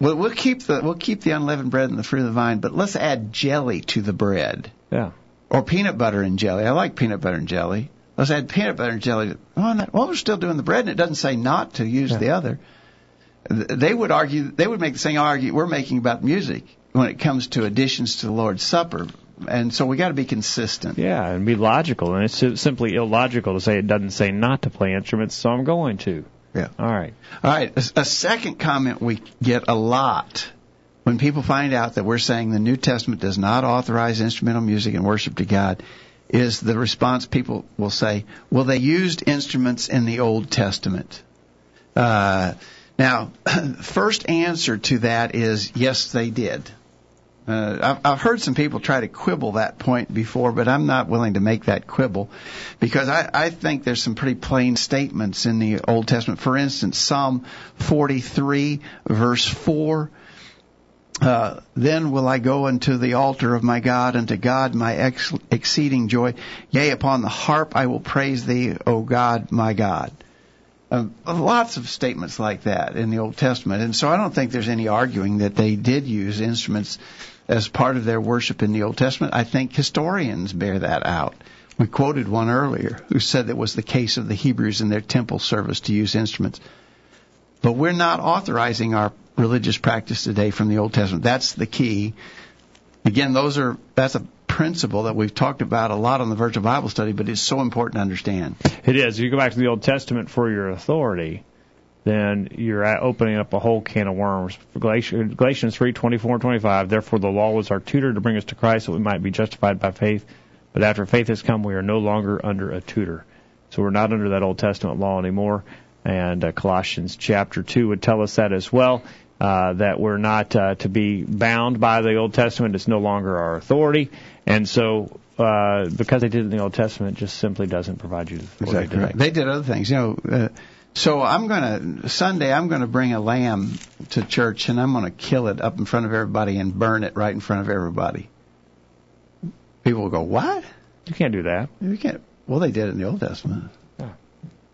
well, 0.00 0.16
we'll 0.16 0.30
keep 0.30 0.62
the 0.62 0.80
we'll 0.82 0.94
keep 0.94 1.20
the 1.20 1.32
unleavened 1.32 1.70
bread 1.70 1.90
and 1.90 1.98
the 1.98 2.02
fruit 2.02 2.20
of 2.20 2.26
the 2.26 2.32
vine, 2.32 2.58
but 2.58 2.74
let's 2.74 2.96
add 2.96 3.32
jelly 3.32 3.82
to 3.82 4.02
the 4.02 4.12
bread. 4.12 4.72
Yeah. 4.90 5.10
Or 5.50 5.62
peanut 5.62 5.96
butter 5.98 6.22
and 6.22 6.38
jelly. 6.38 6.64
I 6.64 6.70
like 6.70 6.96
peanut 6.96 7.20
butter 7.20 7.36
and 7.36 7.48
jelly. 7.48 7.90
Let's 8.16 8.30
add 8.30 8.48
peanut 8.48 8.76
butter 8.76 8.92
and 8.92 9.02
jelly. 9.02 9.36
Oh, 9.56 9.86
well, 9.92 10.08
we're 10.08 10.14
still 10.14 10.36
doing 10.36 10.56
the 10.56 10.62
bread, 10.62 10.80
and 10.80 10.90
it 10.90 10.96
doesn't 10.96 11.14
say 11.14 11.36
not 11.36 11.74
to 11.74 11.86
use 11.86 12.10
yeah. 12.10 12.18
the 12.18 12.30
other 12.30 12.58
they 13.48 13.94
would 13.94 14.10
argue, 14.10 14.50
they 14.50 14.66
would 14.66 14.80
make 14.80 14.92
the 14.92 14.98
same 14.98 15.18
argument 15.18 15.54
we're 15.54 15.66
making 15.66 15.98
about 15.98 16.22
music 16.22 16.64
when 16.92 17.08
it 17.08 17.18
comes 17.18 17.48
to 17.48 17.64
additions 17.64 18.16
to 18.16 18.26
the 18.26 18.32
Lord's 18.32 18.62
Supper. 18.62 19.06
And 19.46 19.72
so 19.72 19.86
we 19.86 19.96
got 19.96 20.08
to 20.08 20.14
be 20.14 20.24
consistent. 20.24 20.98
Yeah, 20.98 21.24
and 21.24 21.46
be 21.46 21.54
logical. 21.54 22.14
And 22.14 22.24
it's 22.24 22.60
simply 22.60 22.94
illogical 22.94 23.54
to 23.54 23.60
say 23.60 23.78
it 23.78 23.86
doesn't 23.86 24.10
say 24.10 24.32
not 24.32 24.62
to 24.62 24.70
play 24.70 24.94
instruments, 24.94 25.34
so 25.34 25.50
I'm 25.50 25.64
going 25.64 25.98
to. 25.98 26.24
Yeah. 26.54 26.68
All 26.78 26.86
right. 26.86 27.14
All 27.44 27.50
right. 27.50 27.72
A, 27.76 28.00
a 28.00 28.04
second 28.04 28.58
comment 28.58 29.00
we 29.00 29.20
get 29.40 29.64
a 29.68 29.74
lot 29.74 30.50
when 31.08 31.18
people 31.18 31.42
find 31.42 31.72
out 31.72 31.94
that 31.94 32.04
we're 32.04 32.18
saying 32.18 32.50
the 32.50 32.58
New 32.58 32.76
Testament 32.76 33.22
does 33.22 33.38
not 33.38 33.64
authorize 33.64 34.20
instrumental 34.20 34.60
music 34.60 34.94
and 34.94 35.06
worship 35.06 35.36
to 35.36 35.46
God 35.46 35.82
is 36.28 36.60
the 36.60 36.76
response 36.76 37.24
people 37.24 37.64
will 37.78 37.88
say, 37.88 38.26
well, 38.50 38.64
they 38.64 38.76
used 38.76 39.26
instruments 39.26 39.88
in 39.88 40.04
the 40.04 40.20
Old 40.20 40.50
Testament. 40.50 41.22
Uh, 41.96 42.52
now, 42.98 43.32
first 43.80 44.28
answer 44.28 44.76
to 44.76 44.98
that 44.98 45.34
is 45.34 45.72
yes, 45.76 46.12
they 46.12 46.30
did. 46.30 46.70
Uh, 47.46 47.78
I've, 47.80 48.12
I've 48.12 48.20
heard 48.20 48.42
some 48.42 48.54
people 48.54 48.78
try 48.78 49.00
to 49.00 49.08
quibble 49.08 49.52
that 49.52 49.78
point 49.78 50.12
before, 50.12 50.52
but 50.52 50.68
I'm 50.68 50.84
not 50.84 51.08
willing 51.08 51.34
to 51.34 51.40
make 51.40 51.64
that 51.64 51.86
quibble 51.86 52.28
because 52.78 53.08
I, 53.08 53.30
I 53.32 53.48
think 53.48 53.84
there's 53.84 54.02
some 54.02 54.16
pretty 54.16 54.34
plain 54.34 54.76
statements 54.76 55.46
in 55.46 55.58
the 55.58 55.80
Old 55.88 56.06
Testament. 56.08 56.40
For 56.40 56.58
instance, 56.58 56.98
Psalm 56.98 57.46
43, 57.76 58.80
verse 59.06 59.46
4. 59.46 60.10
Uh, 61.22 61.60
then 61.74 62.10
will 62.10 62.28
I 62.28 62.38
go 62.38 62.66
unto 62.66 62.98
the 62.98 63.14
altar 63.14 63.54
of 63.54 63.62
my 63.62 63.80
God, 63.80 64.14
unto 64.14 64.36
God 64.36 64.74
my 64.74 64.94
ex- 64.94 65.32
exceeding 65.50 66.08
joy. 66.08 66.34
Yea, 66.70 66.90
upon 66.90 67.22
the 67.22 67.28
harp 67.28 67.74
I 67.74 67.86
will 67.86 67.98
praise 67.98 68.44
thee, 68.44 68.76
O 68.86 69.00
God, 69.00 69.50
my 69.50 69.72
God. 69.72 70.12
Uh, 70.90 71.04
lots 71.26 71.76
of 71.76 71.88
statements 71.88 72.38
like 72.38 72.62
that 72.62 72.96
in 72.96 73.10
the 73.10 73.18
Old 73.18 73.36
Testament, 73.36 73.82
and 73.82 73.94
so 73.94 74.08
I 74.08 74.16
don't 74.16 74.34
think 74.34 74.52
there's 74.52 74.70
any 74.70 74.88
arguing 74.88 75.38
that 75.38 75.54
they 75.54 75.76
did 75.76 76.06
use 76.06 76.40
instruments 76.40 76.98
as 77.46 77.68
part 77.68 77.96
of 77.96 78.04
their 78.04 78.20
worship 78.20 78.62
in 78.62 78.72
the 78.72 78.84
Old 78.84 78.96
Testament. 78.96 79.34
I 79.34 79.44
think 79.44 79.74
historians 79.74 80.52
bear 80.52 80.78
that 80.78 81.04
out. 81.04 81.34
We 81.78 81.86
quoted 81.86 82.26
one 82.26 82.48
earlier 82.48 83.00
who 83.08 83.20
said 83.20 83.48
it 83.48 83.56
was 83.56 83.74
the 83.74 83.82
case 83.82 84.16
of 84.16 84.28
the 84.28 84.34
Hebrews 84.34 84.80
in 84.80 84.88
their 84.88 85.00
temple 85.00 85.38
service 85.38 85.80
to 85.80 85.92
use 85.92 86.14
instruments. 86.14 86.60
But 87.60 87.72
we're 87.72 87.92
not 87.92 88.20
authorizing 88.20 88.94
our 88.94 89.12
religious 89.36 89.76
practice 89.76 90.24
today 90.24 90.50
from 90.50 90.68
the 90.68 90.78
Old 90.78 90.92
Testament. 90.92 91.22
That's 91.22 91.52
the 91.52 91.66
key. 91.66 92.14
Again, 93.04 93.32
those 93.32 93.58
are 93.58 93.76
that's 93.94 94.14
a 94.14 94.26
principle 94.58 95.04
that 95.04 95.14
we've 95.14 95.36
talked 95.36 95.62
about 95.62 95.92
a 95.92 95.94
lot 95.94 96.20
on 96.20 96.30
the 96.30 96.34
virtual 96.34 96.64
Bible 96.64 96.88
study, 96.88 97.12
but 97.12 97.28
it's 97.28 97.40
so 97.40 97.60
important 97.60 97.94
to 97.94 98.00
understand. 98.00 98.56
It 98.84 98.96
is. 98.96 99.16
If 99.16 99.24
You 99.24 99.30
go 99.30 99.36
back 99.36 99.52
to 99.52 99.58
the 99.60 99.68
Old 99.68 99.84
Testament 99.84 100.28
for 100.28 100.50
your 100.50 100.70
authority, 100.70 101.44
then 102.02 102.48
you're 102.56 102.84
opening 103.00 103.36
up 103.36 103.52
a 103.52 103.60
whole 103.60 103.80
can 103.80 104.08
of 104.08 104.16
worms. 104.16 104.58
Galatians 104.76 105.76
3:24 105.76 106.32
and 106.32 106.40
25. 106.40 106.88
Therefore, 106.88 107.20
the 107.20 107.28
law 107.28 107.52
was 107.52 107.70
our 107.70 107.78
tutor 107.78 108.12
to 108.12 108.20
bring 108.20 108.36
us 108.36 108.46
to 108.46 108.56
Christ, 108.56 108.86
that 108.86 108.92
we 108.92 108.98
might 108.98 109.22
be 109.22 109.30
justified 109.30 109.78
by 109.78 109.92
faith. 109.92 110.26
But 110.72 110.82
after 110.82 111.06
faith 111.06 111.28
has 111.28 111.40
come, 111.40 111.62
we 111.62 111.74
are 111.74 111.82
no 111.82 111.98
longer 111.98 112.44
under 112.44 112.72
a 112.72 112.80
tutor. 112.80 113.24
So 113.70 113.82
we're 113.82 113.90
not 113.90 114.12
under 114.12 114.30
that 114.30 114.42
Old 114.42 114.58
Testament 114.58 114.98
law 114.98 115.20
anymore. 115.20 115.62
And 116.04 116.44
uh, 116.44 116.50
Colossians 116.50 117.14
chapter 117.14 117.62
2 117.62 117.86
would 117.86 118.02
tell 118.02 118.22
us 118.22 118.34
that 118.34 118.52
as 118.52 118.72
well. 118.72 119.04
Uh, 119.40 119.72
that 119.74 120.00
we're 120.00 120.18
not 120.18 120.56
uh, 120.56 120.74
to 120.74 120.88
be 120.88 121.22
bound 121.22 121.78
by 121.78 122.02
the 122.02 122.16
Old 122.16 122.34
Testament. 122.34 122.74
It's 122.74 122.88
no 122.88 122.98
longer 122.98 123.36
our 123.36 123.54
authority. 123.54 124.10
And 124.46 124.68
so, 124.68 125.20
uh, 125.38 125.88
because 125.88 126.22
they 126.22 126.28
did 126.28 126.40
it 126.40 126.44
in 126.46 126.50
the 126.50 126.58
Old 126.58 126.74
Testament, 126.74 127.16
it 127.16 127.20
just 127.20 127.38
simply 127.38 127.68
doesn't 127.68 127.98
provide 127.98 128.32
you 128.32 128.38
the 128.38 128.64
Exactly 128.64 128.98
right. 128.98 129.16
They 129.16 129.30
did 129.30 129.46
other 129.46 129.62
things. 129.62 129.90
You 129.90 129.96
know, 129.96 130.18
uh, 130.28 130.48
so 130.94 131.22
I'm 131.22 131.46
going 131.46 132.00
to, 132.02 132.08
Sunday, 132.08 132.52
I'm 132.52 132.66
going 132.66 132.80
to 132.80 132.88
bring 132.88 133.12
a 133.12 133.20
lamb 133.20 133.78
to 134.10 134.24
church 134.24 134.68
and 134.68 134.80
I'm 134.80 134.92
going 134.92 135.04
to 135.04 135.12
kill 135.12 135.46
it 135.46 135.60
up 135.60 135.78
in 135.78 135.84
front 135.84 136.06
of 136.06 136.12
everybody 136.12 136.58
and 136.58 136.76
burn 136.76 137.04
it 137.04 137.14
right 137.14 137.32
in 137.32 137.38
front 137.38 137.62
of 137.62 137.70
everybody. 137.70 138.28
People 139.84 140.02
will 140.02 140.10
go, 140.10 140.22
what? 140.22 140.64
You 141.06 141.14
can't 141.14 141.32
do 141.32 141.44
that. 141.44 141.68
You 141.80 141.96
can't. 141.96 142.22
Well, 142.48 142.58
they 142.58 142.72
did 142.72 142.88
it 142.88 142.90
in 142.90 142.98
the 142.98 143.04
Old 143.04 143.20
Testament. 143.20 143.70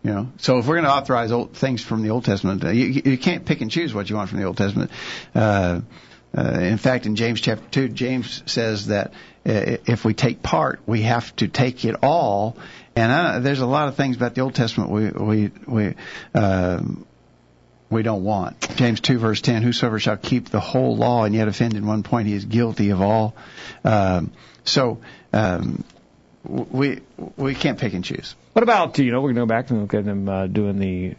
You 0.05 0.11
know, 0.11 0.31
so 0.37 0.59
if 0.59 0.67
we're 0.67 0.75
going 0.75 0.85
to 0.85 0.93
authorize 0.93 1.31
old, 1.31 1.57
things 1.57 1.83
from 1.83 2.03
the 2.03 2.11
Old 2.11 2.25
Testament, 2.25 2.63
uh, 2.63 2.69
you, 2.69 3.01
you 3.03 3.17
can't 3.17 3.43
pick 3.43 3.61
and 3.61 3.71
choose 3.71 3.91
what 3.91 4.07
you 4.07 4.15
want 4.15 4.29
from 4.29 4.39
the 4.39 4.45
Old 4.45 4.55
Testament. 4.55 4.91
Uh, 5.33 5.81
uh, 6.37 6.59
in 6.59 6.77
fact, 6.77 7.07
in 7.07 7.15
James 7.15 7.41
chapter 7.41 7.67
2, 7.71 7.89
James 7.89 8.43
says 8.45 8.85
that 8.87 9.13
uh, 9.47 9.77
if 9.87 10.05
we 10.05 10.13
take 10.13 10.43
part, 10.43 10.79
we 10.85 11.01
have 11.01 11.35
to 11.37 11.47
take 11.47 11.85
it 11.85 11.95
all. 12.03 12.55
And 12.95 13.11
I, 13.11 13.39
there's 13.39 13.61
a 13.61 13.65
lot 13.65 13.87
of 13.87 13.95
things 13.95 14.15
about 14.15 14.35
the 14.35 14.41
Old 14.41 14.53
Testament 14.53 14.91
we 14.91 15.09
we 15.09 15.51
we 15.65 15.95
uh, 16.35 16.83
we 17.89 18.03
don't 18.03 18.23
want. 18.23 18.59
James 18.75 18.99
2 18.99 19.17
verse 19.17 19.41
10, 19.41 19.63
whosoever 19.63 19.97
shall 19.97 20.17
keep 20.17 20.49
the 20.49 20.59
whole 20.59 20.95
law 20.95 21.23
and 21.23 21.33
yet 21.33 21.47
offend 21.47 21.73
in 21.73 21.87
one 21.87 22.03
point, 22.03 22.27
he 22.27 22.35
is 22.35 22.45
guilty 22.45 22.91
of 22.91 23.01
all. 23.01 23.35
Um, 23.83 24.31
so 24.65 24.99
um, 25.33 25.83
we 26.47 27.01
we 27.37 27.55
can't 27.55 27.79
pick 27.79 27.93
and 27.93 28.03
choose. 28.03 28.35
What 28.53 28.63
about 28.63 28.97
you 28.99 29.11
know 29.11 29.21
we're 29.21 29.33
going 29.33 29.35
to 29.35 29.41
go 29.41 29.45
back 29.57 29.69
and 29.69 29.81
look 29.81 29.93
at 29.93 30.05
them 30.05 30.29
uh, 30.29 30.47
doing 30.47 30.79
the 30.79 31.15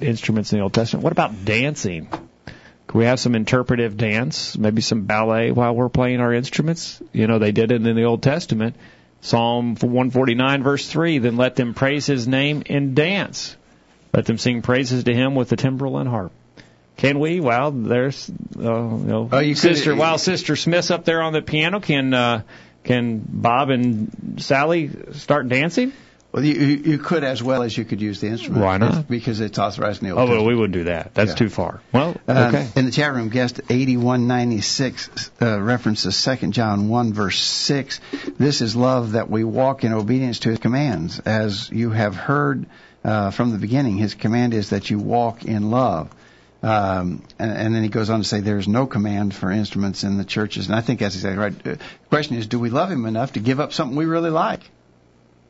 instruments 0.00 0.52
in 0.52 0.58
the 0.58 0.62
Old 0.62 0.72
Testament. 0.74 1.04
What 1.04 1.12
about 1.12 1.44
dancing? 1.44 2.06
Can 2.06 2.98
we 2.98 3.04
have 3.04 3.20
some 3.20 3.34
interpretive 3.34 3.96
dance, 3.96 4.58
maybe 4.58 4.82
some 4.82 5.02
ballet 5.02 5.52
while 5.52 5.74
we're 5.74 5.88
playing 5.88 6.20
our 6.20 6.32
instruments? 6.34 7.00
You 7.12 7.26
know, 7.26 7.38
they 7.38 7.52
did 7.52 7.70
it 7.70 7.86
in 7.86 7.94
the 7.96 8.04
Old 8.04 8.22
Testament. 8.22 8.74
Psalm 9.20 9.76
149 9.76 10.62
verse 10.62 10.88
3, 10.88 11.18
then 11.18 11.36
let 11.36 11.54
them 11.54 11.74
praise 11.74 12.06
his 12.06 12.26
name 12.26 12.62
and 12.70 12.94
dance. 12.96 13.56
Let 14.14 14.24
them 14.24 14.38
sing 14.38 14.62
praises 14.62 15.04
to 15.04 15.14
him 15.14 15.34
with 15.34 15.50
the 15.50 15.56
timbrel 15.56 15.98
and 15.98 16.08
harp. 16.08 16.32
Can 16.96 17.18
we? 17.20 17.38
Well, 17.40 17.70
there's, 17.70 18.28
uh, 18.58 18.62
you 18.62 18.66
know, 19.06 19.28
Oh, 19.30 19.38
you 19.38 19.54
could- 19.54 19.60
sister. 19.60 19.94
while 19.94 20.18
Sister 20.18 20.56
Smith's 20.56 20.90
up 20.90 21.04
there 21.04 21.22
on 21.22 21.32
the 21.32 21.42
piano, 21.42 21.80
can 21.80 22.12
uh, 22.12 22.42
can 22.84 23.22
Bob 23.26 23.70
and 23.70 24.36
Sally 24.38 24.90
start 25.12 25.48
dancing? 25.48 25.92
Well, 26.32 26.44
you, 26.44 26.54
you 26.54 26.98
could 26.98 27.24
as 27.24 27.42
well 27.42 27.62
as 27.62 27.76
you 27.76 27.84
could 27.84 28.00
use 28.00 28.20
the 28.20 28.28
instrument. 28.28 28.62
Why 28.64 28.78
not? 28.78 28.94
It's 29.00 29.08
because 29.08 29.40
it's 29.40 29.58
authorized 29.58 30.00
in 30.00 30.08
the 30.10 30.14
Old 30.14 30.28
Oh, 30.30 30.32
well, 30.32 30.44
we 30.44 30.54
wouldn't 30.54 30.74
do 30.74 30.84
that. 30.84 31.12
That's 31.12 31.30
Yeah. 31.30 31.34
too 31.34 31.48
far. 31.48 31.80
Well, 31.92 32.16
Um, 32.28 32.36
okay. 32.54 32.68
In 32.76 32.84
the 32.84 32.92
chat 32.92 33.12
room, 33.12 33.30
guest 33.30 33.60
8196 33.68 35.30
uh, 35.42 35.60
references 35.60 36.22
2 36.24 36.50
John 36.50 36.88
1, 36.88 37.12
verse 37.12 37.38
6. 37.38 38.00
This 38.38 38.60
is 38.60 38.76
love 38.76 39.12
that 39.12 39.28
we 39.28 39.42
walk 39.42 39.82
in 39.84 39.92
obedience 39.92 40.38
to 40.40 40.50
his 40.50 40.58
commands. 40.60 41.18
As 41.20 41.68
you 41.70 41.90
have 41.90 42.14
heard 42.14 42.66
uh, 43.04 43.30
from 43.32 43.50
the 43.50 43.58
beginning, 43.58 43.96
his 43.96 44.14
command 44.14 44.54
is 44.54 44.70
that 44.70 44.88
you 44.88 44.98
walk 45.00 45.44
in 45.44 45.70
love. 45.72 46.10
Um, 46.62 47.22
and, 47.38 47.50
and 47.52 47.74
then 47.74 47.82
he 47.82 47.88
goes 47.88 48.10
on 48.10 48.20
to 48.20 48.24
say 48.28 48.40
there's 48.40 48.68
no 48.68 48.86
command 48.86 49.34
for 49.34 49.50
instruments 49.50 50.04
in 50.04 50.18
the 50.18 50.24
churches. 50.24 50.66
And 50.66 50.74
I 50.76 50.82
think 50.82 51.00
that's 51.00 51.14
exactly 51.14 51.38
right. 51.38 51.54
Uh, 51.54 51.70
The 51.74 51.78
question 52.10 52.36
is, 52.36 52.46
do 52.46 52.58
we 52.58 52.68
love 52.70 52.90
him 52.90 53.06
enough 53.06 53.32
to 53.32 53.40
give 53.40 53.60
up 53.60 53.72
something 53.72 53.96
we 53.96 54.04
really 54.04 54.30
like? 54.30 54.60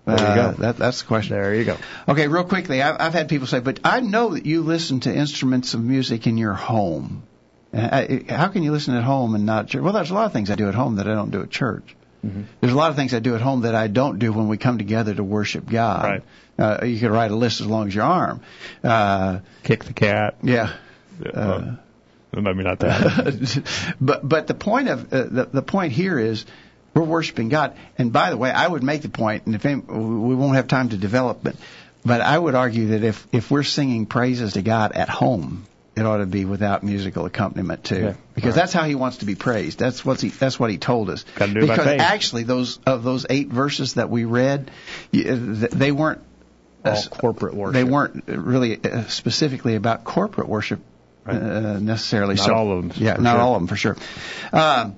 There 0.06 0.18
you 0.18 0.24
Uh, 0.24 0.34
go. 0.52 0.52
That, 0.62 0.76
that's 0.76 1.00
the 1.02 1.06
question. 1.08 1.34
There 1.36 1.54
you 1.54 1.64
go. 1.64 1.76
Okay, 2.08 2.28
real 2.28 2.44
quickly, 2.44 2.80
I've, 2.80 2.96
I've 3.00 3.12
had 3.12 3.28
people 3.28 3.46
say, 3.48 3.60
but 3.60 3.80
I 3.84 4.00
know 4.00 4.30
that 4.34 4.46
you 4.46 4.62
listen 4.62 5.00
to 5.00 5.14
instruments 5.14 5.74
of 5.74 5.82
music 5.82 6.26
in 6.26 6.38
your 6.38 6.54
home. 6.54 7.24
Uh, 7.74 7.88
I- 7.92 8.24
how 8.28 8.48
can 8.48 8.62
you 8.62 8.70
listen 8.72 8.94
at 8.94 9.02
home 9.04 9.34
and 9.34 9.44
not 9.46 9.66
church? 9.68 9.82
Well, 9.82 9.92
there's 9.92 10.10
a 10.10 10.14
lot 10.14 10.26
of 10.26 10.32
things 10.32 10.50
I 10.50 10.54
do 10.54 10.68
at 10.68 10.74
home 10.74 10.96
that 10.96 11.08
I 11.08 11.14
don't 11.14 11.30
do 11.30 11.42
at 11.42 11.50
church. 11.50 11.96
Mm-hmm. 12.24 12.42
There's 12.60 12.72
a 12.72 12.76
lot 12.76 12.90
of 12.90 12.96
things 12.96 13.14
I 13.14 13.18
do 13.18 13.34
at 13.34 13.40
home 13.40 13.62
that 13.62 13.74
I 13.74 13.86
don't 13.88 14.18
do 14.18 14.32
when 14.32 14.46
we 14.48 14.58
come 14.58 14.78
together 14.78 15.14
to 15.14 15.24
worship 15.24 15.68
God. 15.68 16.04
Right. 16.04 16.22
Uh, 16.58 16.84
you 16.84 17.00
could 17.00 17.10
write 17.10 17.30
a 17.30 17.36
list 17.36 17.60
as 17.62 17.66
long 17.66 17.88
as 17.88 17.94
your 17.94 18.04
arm. 18.04 18.42
Uh, 18.84 19.38
Kick 19.62 19.84
the 19.84 19.92
cat. 19.94 20.36
yeah. 20.42 20.72
Uh, 21.34 21.76
maybe 22.32 22.62
not 22.62 22.78
that. 22.80 23.94
but 24.00 24.26
but 24.28 24.46
the 24.46 24.54
point 24.54 24.88
of 24.88 25.12
uh, 25.12 25.24
the 25.24 25.48
the 25.52 25.62
point 25.62 25.92
here 25.92 26.18
is 26.18 26.44
we're 26.94 27.02
worshiping 27.04 27.48
God. 27.48 27.76
And 27.98 28.12
by 28.12 28.30
the 28.30 28.36
way, 28.36 28.50
I 28.50 28.66
would 28.66 28.82
make 28.82 29.02
the 29.02 29.08
point, 29.08 29.46
and 29.46 29.54
if 29.54 29.64
any, 29.64 29.80
we 29.80 30.34
won't 30.34 30.56
have 30.56 30.68
time 30.68 30.88
to 30.90 30.96
develop, 30.96 31.40
but 31.42 31.56
but 32.04 32.20
I 32.20 32.38
would 32.38 32.54
argue 32.54 32.88
that 32.88 33.04
if 33.04 33.26
if 33.32 33.50
we're 33.50 33.62
singing 33.62 34.06
praises 34.06 34.54
to 34.54 34.62
God 34.62 34.92
at 34.92 35.08
home, 35.08 35.66
it 35.96 36.06
ought 36.06 36.18
to 36.18 36.26
be 36.26 36.44
without 36.44 36.82
musical 36.82 37.26
accompaniment 37.26 37.84
too, 37.84 37.96
Yeah. 38.00 38.14
because 38.34 38.50
Right. 38.50 38.62
that's 38.62 38.72
how 38.72 38.84
He 38.84 38.94
wants 38.94 39.18
to 39.18 39.26
be 39.26 39.34
praised. 39.34 39.78
That's 39.78 40.04
what 40.04 40.20
he 40.20 40.28
that's 40.30 40.58
what 40.58 40.70
He 40.70 40.78
told 40.78 41.10
us. 41.10 41.24
Because 41.38 41.86
actually, 41.86 42.44
those 42.44 42.78
of 42.86 43.02
those 43.02 43.26
eight 43.28 43.48
verses 43.48 43.94
that 43.94 44.08
we 44.10 44.24
read, 44.24 44.70
they 45.12 45.92
weren't. 45.92 46.20
All 46.82 46.96
corporate 47.10 47.52
worship. 47.52 47.74
They 47.74 47.84
weren't 47.84 48.24
really 48.26 48.82
uh, 48.82 49.02
specifically 49.08 49.74
about 49.74 50.02
corporate 50.02 50.48
worship 50.48 50.80
Right. 51.24 51.36
uh, 51.36 51.78
necessarily. 51.78 52.34
Not 52.36 52.46
so, 52.46 52.54
all 52.54 52.72
of 52.78 52.88
them, 52.88 52.92
Yeah, 52.96 53.14
not 53.14 53.32
sure. 53.32 53.40
all 53.40 53.54
of 53.54 53.60
them 53.60 53.66
for 53.68 53.76
sure. 53.76 53.96
Um, 54.52 54.96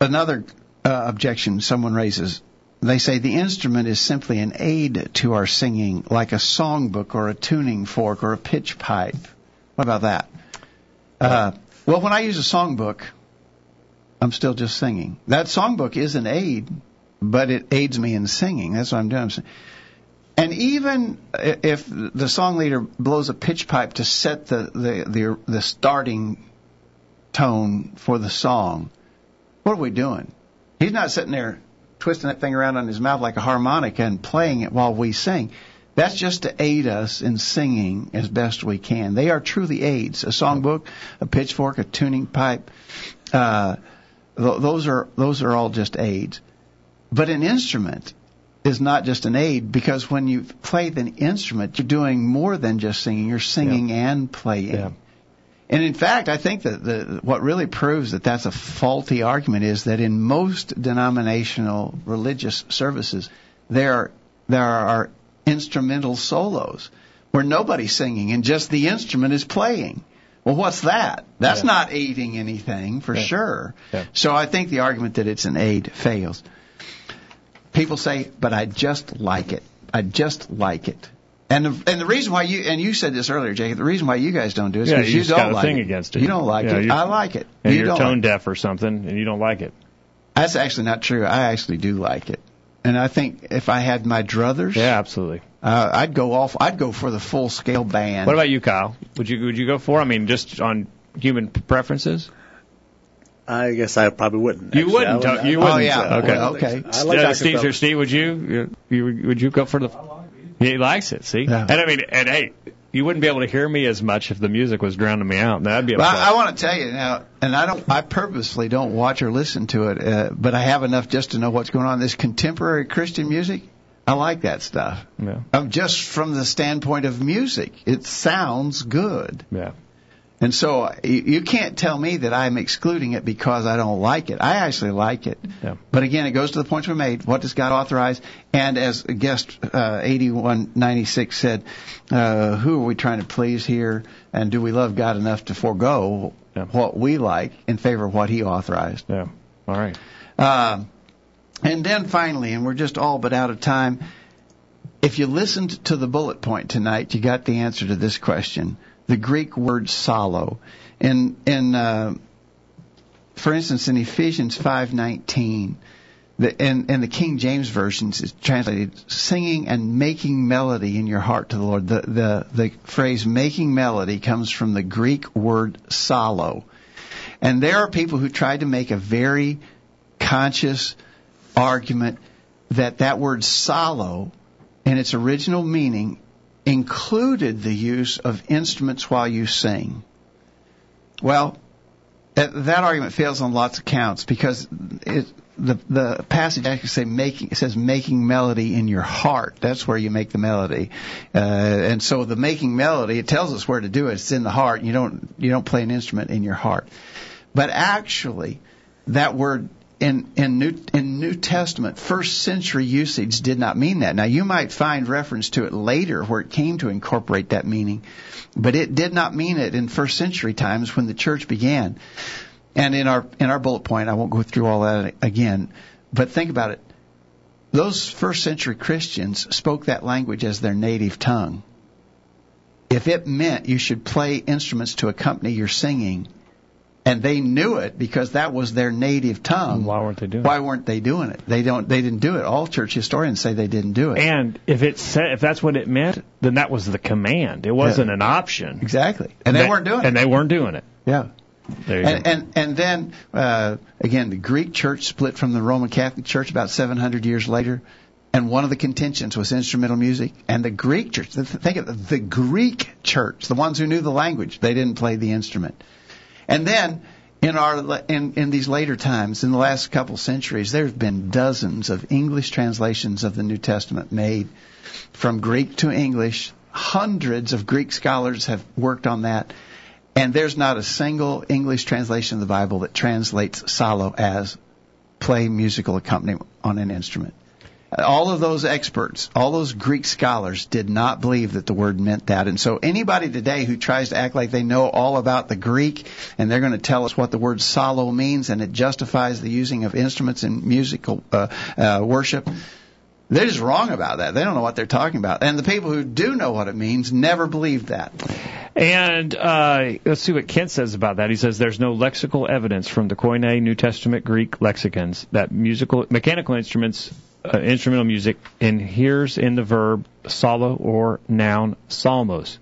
another 0.00 0.44
uh, 0.84 1.04
objection 1.06 1.60
someone 1.60 1.94
raises. 1.94 2.40
They 2.80 2.98
say 2.98 3.18
the 3.18 3.36
instrument 3.36 3.88
is 3.88 3.98
simply 3.98 4.38
an 4.40 4.52
aid 4.56 5.10
to 5.14 5.32
our 5.32 5.46
singing, 5.46 6.04
like 6.10 6.32
a 6.32 6.36
songbook 6.36 7.14
or 7.14 7.28
a 7.28 7.34
tuning 7.34 7.86
fork 7.86 8.22
or 8.22 8.32
a 8.34 8.38
pitch 8.38 8.78
pipe. 8.78 9.16
What 9.74 9.84
about 9.84 10.02
that? 10.02 10.30
Uh, 11.20 11.52
well, 11.86 12.00
when 12.00 12.12
I 12.12 12.20
use 12.20 12.38
a 12.38 12.56
songbook, 12.56 13.00
I'm 14.20 14.32
still 14.32 14.54
just 14.54 14.76
singing. 14.76 15.18
That 15.28 15.46
songbook 15.46 15.96
is 15.96 16.14
an 16.14 16.26
aid, 16.26 16.68
but 17.22 17.50
it 17.50 17.72
aids 17.72 17.98
me 17.98 18.14
in 18.14 18.26
singing. 18.26 18.74
That's 18.74 18.92
what 18.92 18.98
I'm 18.98 19.08
doing. 19.08 19.22
I'm 19.22 19.30
And 20.36 20.52
even 20.52 21.18
if 21.34 21.86
the 21.88 22.28
song 22.28 22.56
leader 22.56 22.80
blows 22.80 23.28
a 23.28 23.34
pitch 23.34 23.68
pipe 23.68 23.94
to 23.94 24.04
set 24.04 24.46
the, 24.46 24.70
the, 24.74 25.04
the, 25.06 25.38
the 25.46 25.62
starting 25.62 26.50
tone 27.32 27.92
for 27.96 28.18
the 28.18 28.30
song, 28.30 28.90
what 29.62 29.72
are 29.72 29.80
we 29.80 29.90
doing? 29.90 30.32
He's 30.80 30.92
not 30.92 31.10
sitting 31.12 31.30
there 31.30 31.60
twisting 32.00 32.28
that 32.28 32.40
thing 32.40 32.54
around 32.54 32.76
on 32.76 32.86
his 32.86 33.00
mouth 33.00 33.20
like 33.20 33.36
a 33.36 33.40
harmonica 33.40 34.02
and 34.02 34.22
playing 34.22 34.60
it 34.60 34.72
while 34.72 34.92
we 34.92 35.12
sing. 35.12 35.50
That's 35.94 36.16
just 36.16 36.42
to 36.42 36.54
aid 36.58 36.86
us 36.86 37.22
in 37.22 37.38
singing 37.38 38.10
as 38.12 38.28
best 38.28 38.64
we 38.64 38.78
can. 38.78 39.14
They 39.14 39.30
are 39.30 39.40
truly 39.40 39.82
aids. 39.82 40.24
A 40.24 40.28
songbook, 40.28 40.86
a 41.20 41.26
pitchfork, 41.26 41.78
a 41.78 41.84
tuning 41.84 42.26
pipe, 42.26 42.70
uh, 43.32 43.76
th- 44.36 44.60
those 44.60 44.86
are 44.88 45.08
those 45.16 45.42
are 45.42 45.52
all 45.52 45.70
just 45.70 45.96
aids. 45.96 46.40
But 47.12 47.30
an 47.30 47.42
instrument 47.42 48.12
is 48.64 48.80
not 48.80 49.04
just 49.04 49.26
an 49.26 49.36
aid 49.36 49.70
because 49.70 50.10
when 50.10 50.26
you 50.26 50.42
play 50.62 50.88
the 50.88 51.06
instrument, 51.06 51.78
you're 51.78 51.86
doing 51.86 52.26
more 52.26 52.56
than 52.56 52.78
just 52.78 53.02
singing. 53.02 53.28
You're 53.28 53.38
singing 53.38 53.92
and 53.92 54.32
playing. 54.32 54.72
Yeah. 54.74 54.90
And 55.68 55.82
in 55.82 55.94
fact, 55.94 56.28
I 56.28 56.36
think 56.36 56.62
that 56.62 56.82
the, 56.82 57.20
what 57.22 57.42
really 57.42 57.66
proves 57.66 58.12
that 58.12 58.22
that's 58.22 58.46
a 58.46 58.50
faulty 58.50 59.22
argument 59.22 59.64
is 59.64 59.84
that 59.84 60.00
in 60.00 60.20
most 60.20 60.80
denominational 60.80 61.94
religious 62.06 62.64
services, 62.68 63.28
there 63.68 64.10
there 64.48 64.62
are 64.62 65.10
instrumental 65.46 66.16
solos 66.16 66.90
where 67.30 67.42
nobody's 67.42 67.92
singing 67.92 68.32
and 68.32 68.44
just 68.44 68.70
the 68.70 68.88
instrument 68.88 69.32
is 69.34 69.44
playing. 69.44 70.04
Well, 70.44 70.56
what's 70.56 70.82
that? 70.82 71.24
That's 71.38 71.60
Yeah. 71.60 71.66
not 71.66 71.88
aiding 71.92 72.36
anything 72.38 73.00
for 73.00 73.14
Yeah. 73.14 73.22
sure. 73.22 73.74
Yeah. 73.92 74.04
So 74.12 74.34
I 74.34 74.46
think 74.46 74.68
the 74.68 74.80
argument 74.80 75.14
that 75.14 75.26
it's 75.26 75.46
an 75.46 75.56
aid 75.56 75.90
fails. 75.92 76.42
People 77.74 77.96
say, 77.98 78.30
"But 78.40 78.52
I 78.54 78.64
just 78.64 79.20
like 79.20 79.52
it. 79.52 79.62
I 79.92 80.00
just 80.02 80.50
like 80.50 80.88
it." 80.88 81.10
And 81.50 81.66
the, 81.66 81.90
and 81.92 82.00
the 82.00 82.06
reason 82.06 82.32
why 82.32 82.42
you 82.42 82.60
and 82.62 82.80
you 82.80 82.94
said 82.94 83.12
this 83.12 83.28
earlier, 83.28 83.52
Jacob, 83.52 83.76
the 83.76 83.84
reason 83.84 84.06
why 84.06 84.14
you 84.14 84.32
guys 84.32 84.54
don't 84.54 84.70
do 84.70 84.80
it 84.80 84.84
is 84.84 84.90
Yeah, 84.90 84.96
because 84.98 85.12
you 85.12 85.18
you, 85.18 85.24
just 85.24 85.36
don't 85.36 85.52
like 85.52 85.66
it. 85.66 85.78
against 85.80 86.16
it. 86.16 86.22
You 86.22 86.28
don't 86.28 86.46
like 86.46 86.64
Yeah, 86.64 86.78
it. 86.78 86.90
I 86.90 87.02
like 87.04 87.36
it. 87.36 87.46
and 87.62 87.74
you 87.74 87.80
you're 87.80 87.88
don't 87.88 87.98
tone 87.98 88.12
like 88.14 88.22
deaf 88.22 88.46
or 88.46 88.54
something, 88.54 88.88
and 89.08 89.18
you 89.18 89.24
don't 89.26 89.40
like 89.40 89.60
it. 89.60 89.74
That's 90.34 90.56
actually 90.56 90.84
not 90.84 91.02
true. 91.02 91.24
I 91.24 91.52
actually 91.52 91.76
do 91.76 91.94
like 91.96 92.30
it. 92.30 92.40
And 92.82 92.98
I 92.98 93.08
think 93.08 93.48
if 93.50 93.68
I 93.68 93.80
had 93.80 94.04
my 94.06 94.22
druthers, 94.22 94.74
Yeah, 94.74 94.98
absolutely. 94.98 95.42
uh, 95.62 95.90
I'd 95.92 96.14
go 96.14 96.32
off. 96.32 96.56
I'd 96.60 96.78
go 96.78 96.92
for 96.92 97.10
the 97.10 97.20
full 97.20 97.48
scale 97.48 97.84
band. 97.84 98.26
What 98.26 98.34
about 98.34 98.48
you, 98.48 98.60
Kyle? 98.60 98.96
Would 99.16 99.28
you 99.28 99.44
would 99.44 99.58
you 99.58 99.66
go 99.66 99.78
for? 99.78 100.00
I 100.00 100.04
mean, 100.04 100.26
just 100.26 100.60
on 100.60 100.86
human 101.18 101.48
preferences. 101.48 102.30
I 103.46 103.74
guess 103.74 103.96
I 103.96 104.08
probably 104.10 104.40
wouldn't. 104.40 104.74
You 104.74 104.82
actually. 104.82 104.94
wouldn't, 104.94 105.24
I 105.26 105.36
uh, 105.36 105.42
you 105.44 105.58
Oh 105.60 105.64
wouldn't. 105.64 105.74
Oh 105.74 105.78
yeah. 105.78 106.16
Okay. 106.16 106.28
Well, 106.28 106.56
okay. 106.56 106.82
I 106.92 107.02
like 107.02 107.18
uh, 107.18 107.22
Dr. 107.22 107.34
Steve, 107.34 107.56
Pepper. 107.56 107.72
Steve, 107.72 107.98
would 107.98 108.10
you, 108.10 108.32
you 108.32 108.76
you 108.96 109.26
would 109.28 109.40
you 109.40 109.50
go 109.50 109.64
for 109.66 109.80
the? 109.80 109.90
He 110.58 110.78
likes 110.78 111.12
it. 111.12 111.24
See, 111.24 111.42
Yeah. 111.42 111.66
and 111.68 111.72
I 111.80 111.84
mean, 111.84 112.00
and 112.08 112.28
hey, 112.28 112.52
you 112.92 113.04
wouldn't 113.04 113.20
be 113.20 113.26
able 113.28 113.40
to 113.40 113.46
hear 113.46 113.68
me 113.68 113.84
as 113.86 114.02
much 114.02 114.30
if 114.30 114.38
the 114.38 114.48
music 114.48 114.80
was 114.80 114.96
drowning 114.96 115.26
me 115.28 115.36
out. 115.36 115.62
That'd 115.64 115.84
be 115.86 115.96
Well. 115.96 116.06
I, 116.06 116.30
I 116.30 116.34
want 116.34 116.56
to 116.56 116.64
tell 116.64 116.74
you 116.76 116.90
now, 116.92 117.24
and 117.42 117.54
I 117.54 117.66
don't. 117.66 117.84
I 117.90 118.00
purposely 118.00 118.68
don't 118.68 118.94
watch 118.94 119.20
or 119.20 119.30
listen 119.30 119.66
to 119.68 119.88
it, 119.88 120.02
uh, 120.02 120.30
but 120.32 120.54
I 120.54 120.60
have 120.62 120.82
enough 120.84 121.08
just 121.08 121.32
to 121.32 121.38
know 121.38 121.50
what's 121.50 121.70
going 121.70 121.84
on. 121.86 122.00
This 122.00 122.14
contemporary 122.14 122.86
Christian 122.86 123.28
music, 123.28 123.62
I 124.06 124.12
like 124.14 124.42
that 124.42 124.62
stuff. 124.62 125.04
yeah, 125.18 125.40
Um, 125.52 125.68
just 125.70 126.00
from 126.00 126.34
the 126.34 126.44
standpoint 126.46 127.04
of 127.04 127.20
music, 127.22 127.72
it 127.84 128.04
sounds 128.06 128.82
good. 128.82 129.44
yeah. 129.50 129.72
And 130.40 130.52
so 130.52 130.82
uh, 130.82 130.96
you, 131.04 131.42
can't 131.42 131.78
tell 131.78 131.96
me 131.96 132.18
that 132.18 132.34
I'm 132.34 132.58
excluding 132.58 133.12
it 133.12 133.24
because 133.24 133.66
I 133.66 133.76
don't 133.76 134.00
like 134.00 134.30
it. 134.30 134.38
I 134.40 134.56
actually 134.56 134.90
like 134.90 135.26
it. 135.26 135.38
Yeah. 135.62 135.76
But 135.90 136.02
again, 136.02 136.26
it 136.26 136.32
goes 136.32 136.50
to 136.52 136.62
the 136.62 136.68
points 136.68 136.88
we 136.88 136.94
made. 136.94 137.24
What 137.24 137.40
does 137.40 137.54
God 137.54 137.72
authorize? 137.72 138.20
And 138.52 138.76
as 138.76 139.02
guest 139.04 139.56
uh, 139.62 140.00
8196 140.02 141.38
said, 141.38 141.64
uh, 142.10 142.56
who 142.56 142.82
are 142.82 142.84
we 142.84 142.94
trying 142.94 143.20
to 143.20 143.26
please 143.26 143.64
here? 143.64 144.02
And 144.32 144.50
do 144.50 144.60
we 144.60 144.72
love 144.72 144.96
God 144.96 145.16
enough 145.16 145.46
to 145.46 145.54
forego 145.54 146.34
Yeah. 146.56 146.64
what 146.64 146.96
we 146.96 147.18
like 147.18 147.52
in 147.68 147.76
favor 147.76 148.04
of 148.04 148.12
what 148.12 148.28
He 148.28 148.42
authorized? 148.42 149.06
Yeah. 149.08 149.28
All 149.68 149.76
right. 149.76 149.96
Um, 150.36 150.90
and 151.62 151.84
then 151.84 152.06
finally, 152.06 152.52
and 152.52 152.66
we're 152.66 152.74
just 152.74 152.98
all 152.98 153.18
but 153.18 153.32
out 153.32 153.50
of 153.50 153.60
time, 153.60 154.00
if 155.00 155.18
you 155.18 155.26
listened 155.26 155.84
to 155.84 155.96
the 155.96 156.08
bullet 156.08 156.40
point 156.40 156.70
tonight, 156.70 157.14
you 157.14 157.20
got 157.20 157.44
the 157.44 157.60
answer 157.60 157.86
to 157.86 157.94
this 157.96 158.18
question. 158.18 158.76
The 159.06 159.16
Greek 159.16 159.56
word 159.56 159.86
psallo. 159.86 160.58
And, 161.00 161.36
in, 161.46 161.74
uh, 161.74 162.14
for 163.36 163.52
instance, 163.52 163.88
in 163.88 163.96
Ephesians 163.96 164.56
5.19, 164.58 165.74
the, 166.38 166.64
in, 166.64 166.90
in 166.90 167.00
the 167.00 167.08
King 167.08 167.38
James 167.38 167.68
versions, 167.68 168.20
it's 168.20 168.34
translated 168.42 168.92
singing 169.10 169.68
and 169.68 169.98
making 169.98 170.48
melody 170.48 170.98
in 170.98 171.06
your 171.06 171.20
heart 171.20 171.50
to 171.50 171.56
the 171.56 171.62
Lord. 171.62 171.86
The, 171.86 172.00
the, 172.00 172.46
the 172.52 172.72
phrase 172.84 173.24
making 173.24 173.72
melody 173.72 174.18
comes 174.18 174.50
from 174.50 174.74
the 174.74 174.82
Greek 174.82 175.34
word 175.36 175.78
psallo. 175.88 176.64
And 177.40 177.62
there 177.62 177.76
are 177.78 177.90
people 177.90 178.18
who 178.18 178.28
tried 178.28 178.60
to 178.60 178.66
make 178.66 178.90
a 178.90 178.96
very 178.96 179.60
conscious 180.18 180.96
argument 181.56 182.18
that 182.70 182.98
that 182.98 183.18
word 183.18 183.42
psallo 183.42 184.32
in 184.84 184.98
its 184.98 185.14
original 185.14 185.62
meaning 185.62 186.18
included 186.66 187.62
the 187.62 187.74
use 187.74 188.18
of 188.18 188.42
instruments 188.48 189.10
while 189.10 189.28
you 189.28 189.46
sing. 189.46 190.02
Well, 191.22 191.58
that, 192.34 192.82
argument 192.82 193.12
fails 193.12 193.40
on 193.40 193.52
lots 193.52 193.78
of 193.78 193.84
counts 193.84 194.24
because 194.24 194.66
it, 195.06 195.26
the 195.56 195.78
the 195.88 196.24
passage 196.28 196.66
actually 196.66 196.88
say 196.88 197.04
making 197.04 197.54
says 197.54 197.76
making 197.76 198.26
melody 198.26 198.74
in 198.74 198.88
your 198.88 199.02
heart. 199.02 199.56
That's 199.60 199.86
where 199.86 199.96
you 199.96 200.10
make 200.10 200.30
the 200.30 200.38
melody, 200.38 200.90
uh, 201.34 201.38
and 201.38 202.02
so 202.02 202.24
the 202.24 202.36
making 202.36 202.74
melody 202.74 203.20
it 203.20 203.28
tells 203.28 203.54
us 203.54 203.68
where 203.68 203.80
to 203.80 203.88
do 203.88 204.08
it. 204.08 204.14
It's 204.14 204.32
in 204.32 204.42
the 204.42 204.50
heart. 204.50 204.82
You 204.82 204.92
don't 204.92 205.32
you 205.38 205.50
don't 205.50 205.64
play 205.64 205.82
an 205.82 205.92
instrument 205.92 206.30
in 206.30 206.42
your 206.42 206.54
heart, 206.54 206.88
but 207.54 207.70
actually, 207.70 208.60
that 209.06 209.36
word 209.36 209.68
in 210.04 210.30
in 210.36 210.58
New 210.58 210.74
in 210.92 211.18
New 211.18 211.34
Testament 211.34 211.98
first 211.98 212.42
century 212.42 212.84
usage 212.84 213.40
did 213.40 213.58
not 213.58 213.78
mean 213.78 214.00
that. 214.00 214.14
Now 214.14 214.24
you 214.24 214.44
might 214.44 214.70
find 214.70 215.08
reference 215.08 215.50
to 215.50 215.64
it 215.64 215.72
later 215.72 216.22
where 216.22 216.40
it 216.40 216.50
came 216.50 216.76
to 216.78 216.90
incorporate 216.90 217.50
that 217.50 217.66
meaning, 217.66 218.02
but 218.54 218.76
it 218.76 218.94
did 218.94 219.14
not 219.14 219.34
mean 219.34 219.56
it 219.56 219.74
in 219.74 219.88
first 219.88 220.18
century 220.18 220.52
times 220.52 220.94
when 220.94 221.06
the 221.06 221.14
church 221.14 221.48
began. 221.48 221.98
And 222.74 222.94
in 222.94 223.06
our 223.06 223.24
in 223.40 223.48
our 223.50 223.58
bullet 223.58 223.84
point, 223.84 224.10
I 224.10 224.14
won't 224.14 224.30
go 224.30 224.42
through 224.42 224.66
all 224.66 224.82
that 224.82 225.14
again, 225.22 225.72
but 226.12 226.30
think 226.30 226.50
about 226.50 226.72
it. 226.72 226.80
Those 227.72 228.08
first 228.08 228.42
century 228.42 228.74
Christians 228.74 229.56
spoke 229.56 229.86
that 229.86 230.04
language 230.04 230.44
as 230.44 230.60
their 230.60 230.74
native 230.74 231.18
tongue. 231.18 231.62
If 232.90 233.08
it 233.08 233.26
meant 233.26 233.70
you 233.70 233.78
should 233.78 234.04
play 234.04 234.36
instruments 234.36 234.96
to 234.96 235.08
accompany 235.08 235.52
your 235.52 235.68
singing, 235.68 236.28
and 237.06 237.22
they 237.22 237.40
knew 237.40 237.76
it 237.76 237.98
because 237.98 238.32
that 238.32 238.52
was 238.54 238.72
their 238.72 238.90
native 238.90 239.42
tongue. 239.42 239.84
Why 239.84 240.00
weren't 240.00 240.18
they 240.18 240.26
doing 240.26 240.44
Why 240.44 240.56
it? 240.56 240.62
weren't 240.62 240.86
they 240.86 241.00
doing 241.00 241.30
it? 241.30 241.40
They 241.46 241.62
don't. 241.62 241.88
They 241.88 242.00
didn't 242.00 242.20
do 242.20 242.36
it. 242.36 242.44
All 242.44 242.66
church 242.66 242.94
historians 242.94 243.40
say 243.40 243.52
they 243.52 243.66
didn't 243.68 243.92
do 243.92 244.12
it. 244.12 244.18
And 244.20 244.58
if 244.66 244.82
it 244.82 244.98
said, 244.98 245.32
if 245.32 245.40
that's 245.40 245.62
what 245.62 245.76
it 245.76 245.86
meant, 245.86 246.24
then 246.40 246.54
that 246.54 246.70
was 246.70 246.86
the 246.86 246.98
command. 246.98 247.66
It 247.66 247.72
wasn't 247.72 248.10
an 248.10 248.22
option. 248.22 248.78
exactly. 248.80 249.34
And 249.44 249.54
they, 249.54 249.68
weren't 249.68 249.84
doing 249.84 249.98
And 249.98 250.04
it. 250.04 250.08
And 250.08 250.16
they 250.16 250.26
weren't 250.26 250.48
doing 250.48 250.74
it. 250.76 250.84
yeah. 251.04 251.28
And, 251.88 252.26
and 252.26 252.52
and 252.56 252.76
then 252.76 253.14
uh, 253.32 253.76
again, 254.00 254.28
the 254.30 254.36
Greek 254.36 254.74
church 254.74 255.04
split 255.04 255.38
from 255.38 255.52
the 255.54 255.62
Roman 255.62 255.88
Catholic 255.88 256.26
Church 256.26 256.50
about 256.50 256.68
700 256.68 257.24
years 257.24 257.48
later, 257.48 257.80
and 258.34 258.50
one 258.50 258.64
of 258.64 258.70
the 258.70 258.76
contentions 258.76 259.34
was 259.34 259.50
instrumental 259.50 259.96
music. 259.96 260.32
And 260.46 260.62
the 260.62 260.70
Greek 260.70 261.12
church, 261.12 261.28
think 261.28 261.78
of 261.78 262.08
the 262.08 262.18
Greek 262.18 262.90
church, 263.02 263.48
the 263.48 263.54
ones 263.54 263.78
who 263.78 263.86
knew 263.86 264.02
the 264.02 264.10
language, 264.10 264.60
they 264.60 264.74
didn't 264.74 264.96
play 264.96 265.16
the 265.16 265.32
instrument. 265.32 265.82
And 266.48 266.66
then 266.66 267.02
in 267.42 267.56
our 267.56 268.02
in 268.08 268.34
in 268.34 268.50
these 268.50 268.68
later 268.68 268.96
times, 268.96 269.44
in 269.44 269.50
the 269.50 269.58
last 269.58 269.90
couple 269.90 270.16
centuries, 270.16 270.72
there's 270.72 270.92
been 270.92 271.30
dozens 271.30 271.90
of 271.90 272.10
English 272.10 272.50
translations 272.50 273.24
of 273.24 273.34
the 273.34 273.42
New 273.42 273.58
Testament 273.58 274.12
made 274.12 274.48
from 275.12 275.40
Greek 275.40 275.76
to 275.76 275.90
English. 275.90 276.52
Hundreds 276.70 277.52
of 277.52 277.66
Greek 277.66 277.92
scholars 277.92 278.46
have 278.46 278.64
worked 278.76 279.06
on 279.06 279.22
that. 279.22 279.52
And 280.16 280.32
there's 280.32 280.56
not 280.56 280.76
a 280.76 280.82
single 280.82 281.44
English 281.48 281.84
translation 281.84 282.36
of 282.36 282.40
the 282.40 282.46
Bible 282.46 282.80
that 282.80 282.94
translates 282.94 283.62
psallo 283.62 284.14
as 284.16 284.56
play 285.18 285.48
musical 285.48 285.96
accompaniment 285.96 286.46
on 286.62 286.78
an 286.78 286.90
instrument. 286.90 287.34
All 287.96 288.30
of 288.30 288.40
those 288.40 288.64
experts, 288.64 289.30
all 289.34 289.52
those 289.52 289.72
Greek 289.72 290.04
scholars 290.04 290.66
did 290.66 290.90
not 290.90 291.20
believe 291.20 291.52
that 291.52 291.66
the 291.66 291.74
word 291.74 292.00
meant 292.00 292.26
that. 292.26 292.48
And 292.48 292.58
so 292.58 292.78
anybody 292.82 293.30
today 293.30 293.64
who 293.64 293.76
tries 293.76 294.08
to 294.08 294.16
act 294.16 294.34
like 294.34 294.50
they 294.50 294.62
know 294.62 294.88
all 294.88 295.16
about 295.16 295.48
the 295.48 295.56
Greek 295.56 296.06
and 296.36 296.50
they're 296.50 296.60
going 296.60 296.72
to 296.72 296.78
tell 296.78 297.04
us 297.04 297.16
what 297.16 297.30
the 297.30 297.38
word 297.38 297.58
psallo 297.58 298.12
means 298.12 298.50
and 298.50 298.60
it 298.62 298.72
justifies 298.72 299.40
the 299.40 299.50
using 299.50 299.84
of 299.84 299.94
instruments 299.94 300.42
in 300.42 300.66
musical 300.68 301.22
uh, 301.32 301.48
uh, 301.76 302.00
worship, 302.04 302.48
they're 303.30 303.46
just 303.46 303.60
wrong 303.60 303.90
about 303.90 304.18
that. 304.18 304.34
They 304.34 304.44
don't 304.44 304.54
know 304.54 304.62
what 304.62 304.76
they're 304.76 304.86
talking 304.86 305.18
about. 305.18 305.42
And 305.42 305.58
the 305.58 305.62
people 305.62 305.90
who 305.90 306.04
do 306.04 306.36
know 306.36 306.52
what 306.52 306.68
it 306.68 306.74
means 306.74 307.12
never 307.12 307.46
believed 307.46 307.86
that. 307.86 308.12
And 308.76 309.34
uh, 309.34 309.92
let's 310.04 310.20
see 310.20 310.32
what 310.32 310.48
Kent 310.48 310.70
says 310.70 310.94
about 310.94 311.16
that. 311.16 311.30
He 311.30 311.36
says 311.36 311.58
there's 311.58 311.80
no 311.80 311.94
lexical 311.94 312.48
evidence 312.48 312.88
from 312.88 313.08
the 313.08 313.16
Koine 313.16 313.62
New 313.62 313.74
Testament 313.74 314.24
Greek 314.24 314.60
lexicons 314.60 315.26
that 315.32 315.52
musical 315.52 316.06
mechanical 316.10 316.54
instruments, 316.54 317.12
uh, 317.44 317.58
instrumental 317.58 318.04
music, 318.04 318.38
inheres 318.60 319.38
in 319.38 319.54
the 319.54 319.62
verb 319.62 320.06
psallo 320.24 320.76
or 320.80 321.20
noun 321.28 321.76
psalmos. 321.88 322.58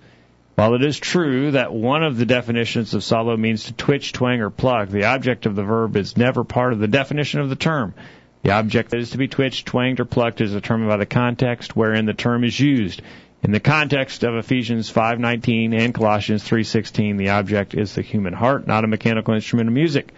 While 0.55 0.75
it 0.75 0.85
is 0.85 0.99
true 0.99 1.53
that 1.53 1.73
one 1.73 2.03
of 2.03 2.17
the 2.17 2.27
definitions 2.27 2.93
of 2.93 3.03
psallo 3.03 3.39
means 3.39 3.65
to 3.65 3.73
twitch, 3.73 4.13
twang, 4.13 4.41
or 4.41 4.51
pluck, 4.51 4.89
the 4.89 5.05
object 5.05 5.47
of 5.47 5.57
the 5.57 5.63
verb 5.63 5.97
is 5.97 6.17
never 6.17 6.45
part 6.45 6.73
of 6.73 6.79
the 6.79 6.89
definition 6.89 7.41
of 7.41 7.49
the 7.49 7.57
term. 7.57 7.95
The 8.43 8.51
object 8.51 8.91
that 8.91 9.01
is 9.01 9.11
to 9.11 9.19
be 9.19 9.29
twitched, 9.29 9.67
twanged, 9.67 10.01
or 10.01 10.05
plucked 10.05 10.41
is 10.41 10.53
determined 10.53 10.91
by 10.91 10.97
the 10.97 11.07
context 11.07 11.77
wherein 11.77 12.07
the 12.07 12.13
term 12.13 12.45
is 12.45 12.59
used. 12.59 13.03
In 13.43 13.51
the 13.51 13.61
context 13.61 14.25
of 14.25 14.37
Ephesians 14.37 14.91
5:19 14.91 15.75
and 15.75 15.95
Colossians 15.95 16.45
3:16, 16.45 17.17
the 17.17 17.31
object 17.31 17.75
is 17.75 17.95
the 17.95 18.03
human 18.03 18.33
heart, 18.33 18.67
not 18.67 18.85
a 18.85 18.89
mechanical 18.89 19.35
instrument 19.35 19.69
of 19.69 19.75
music. 19.75 20.13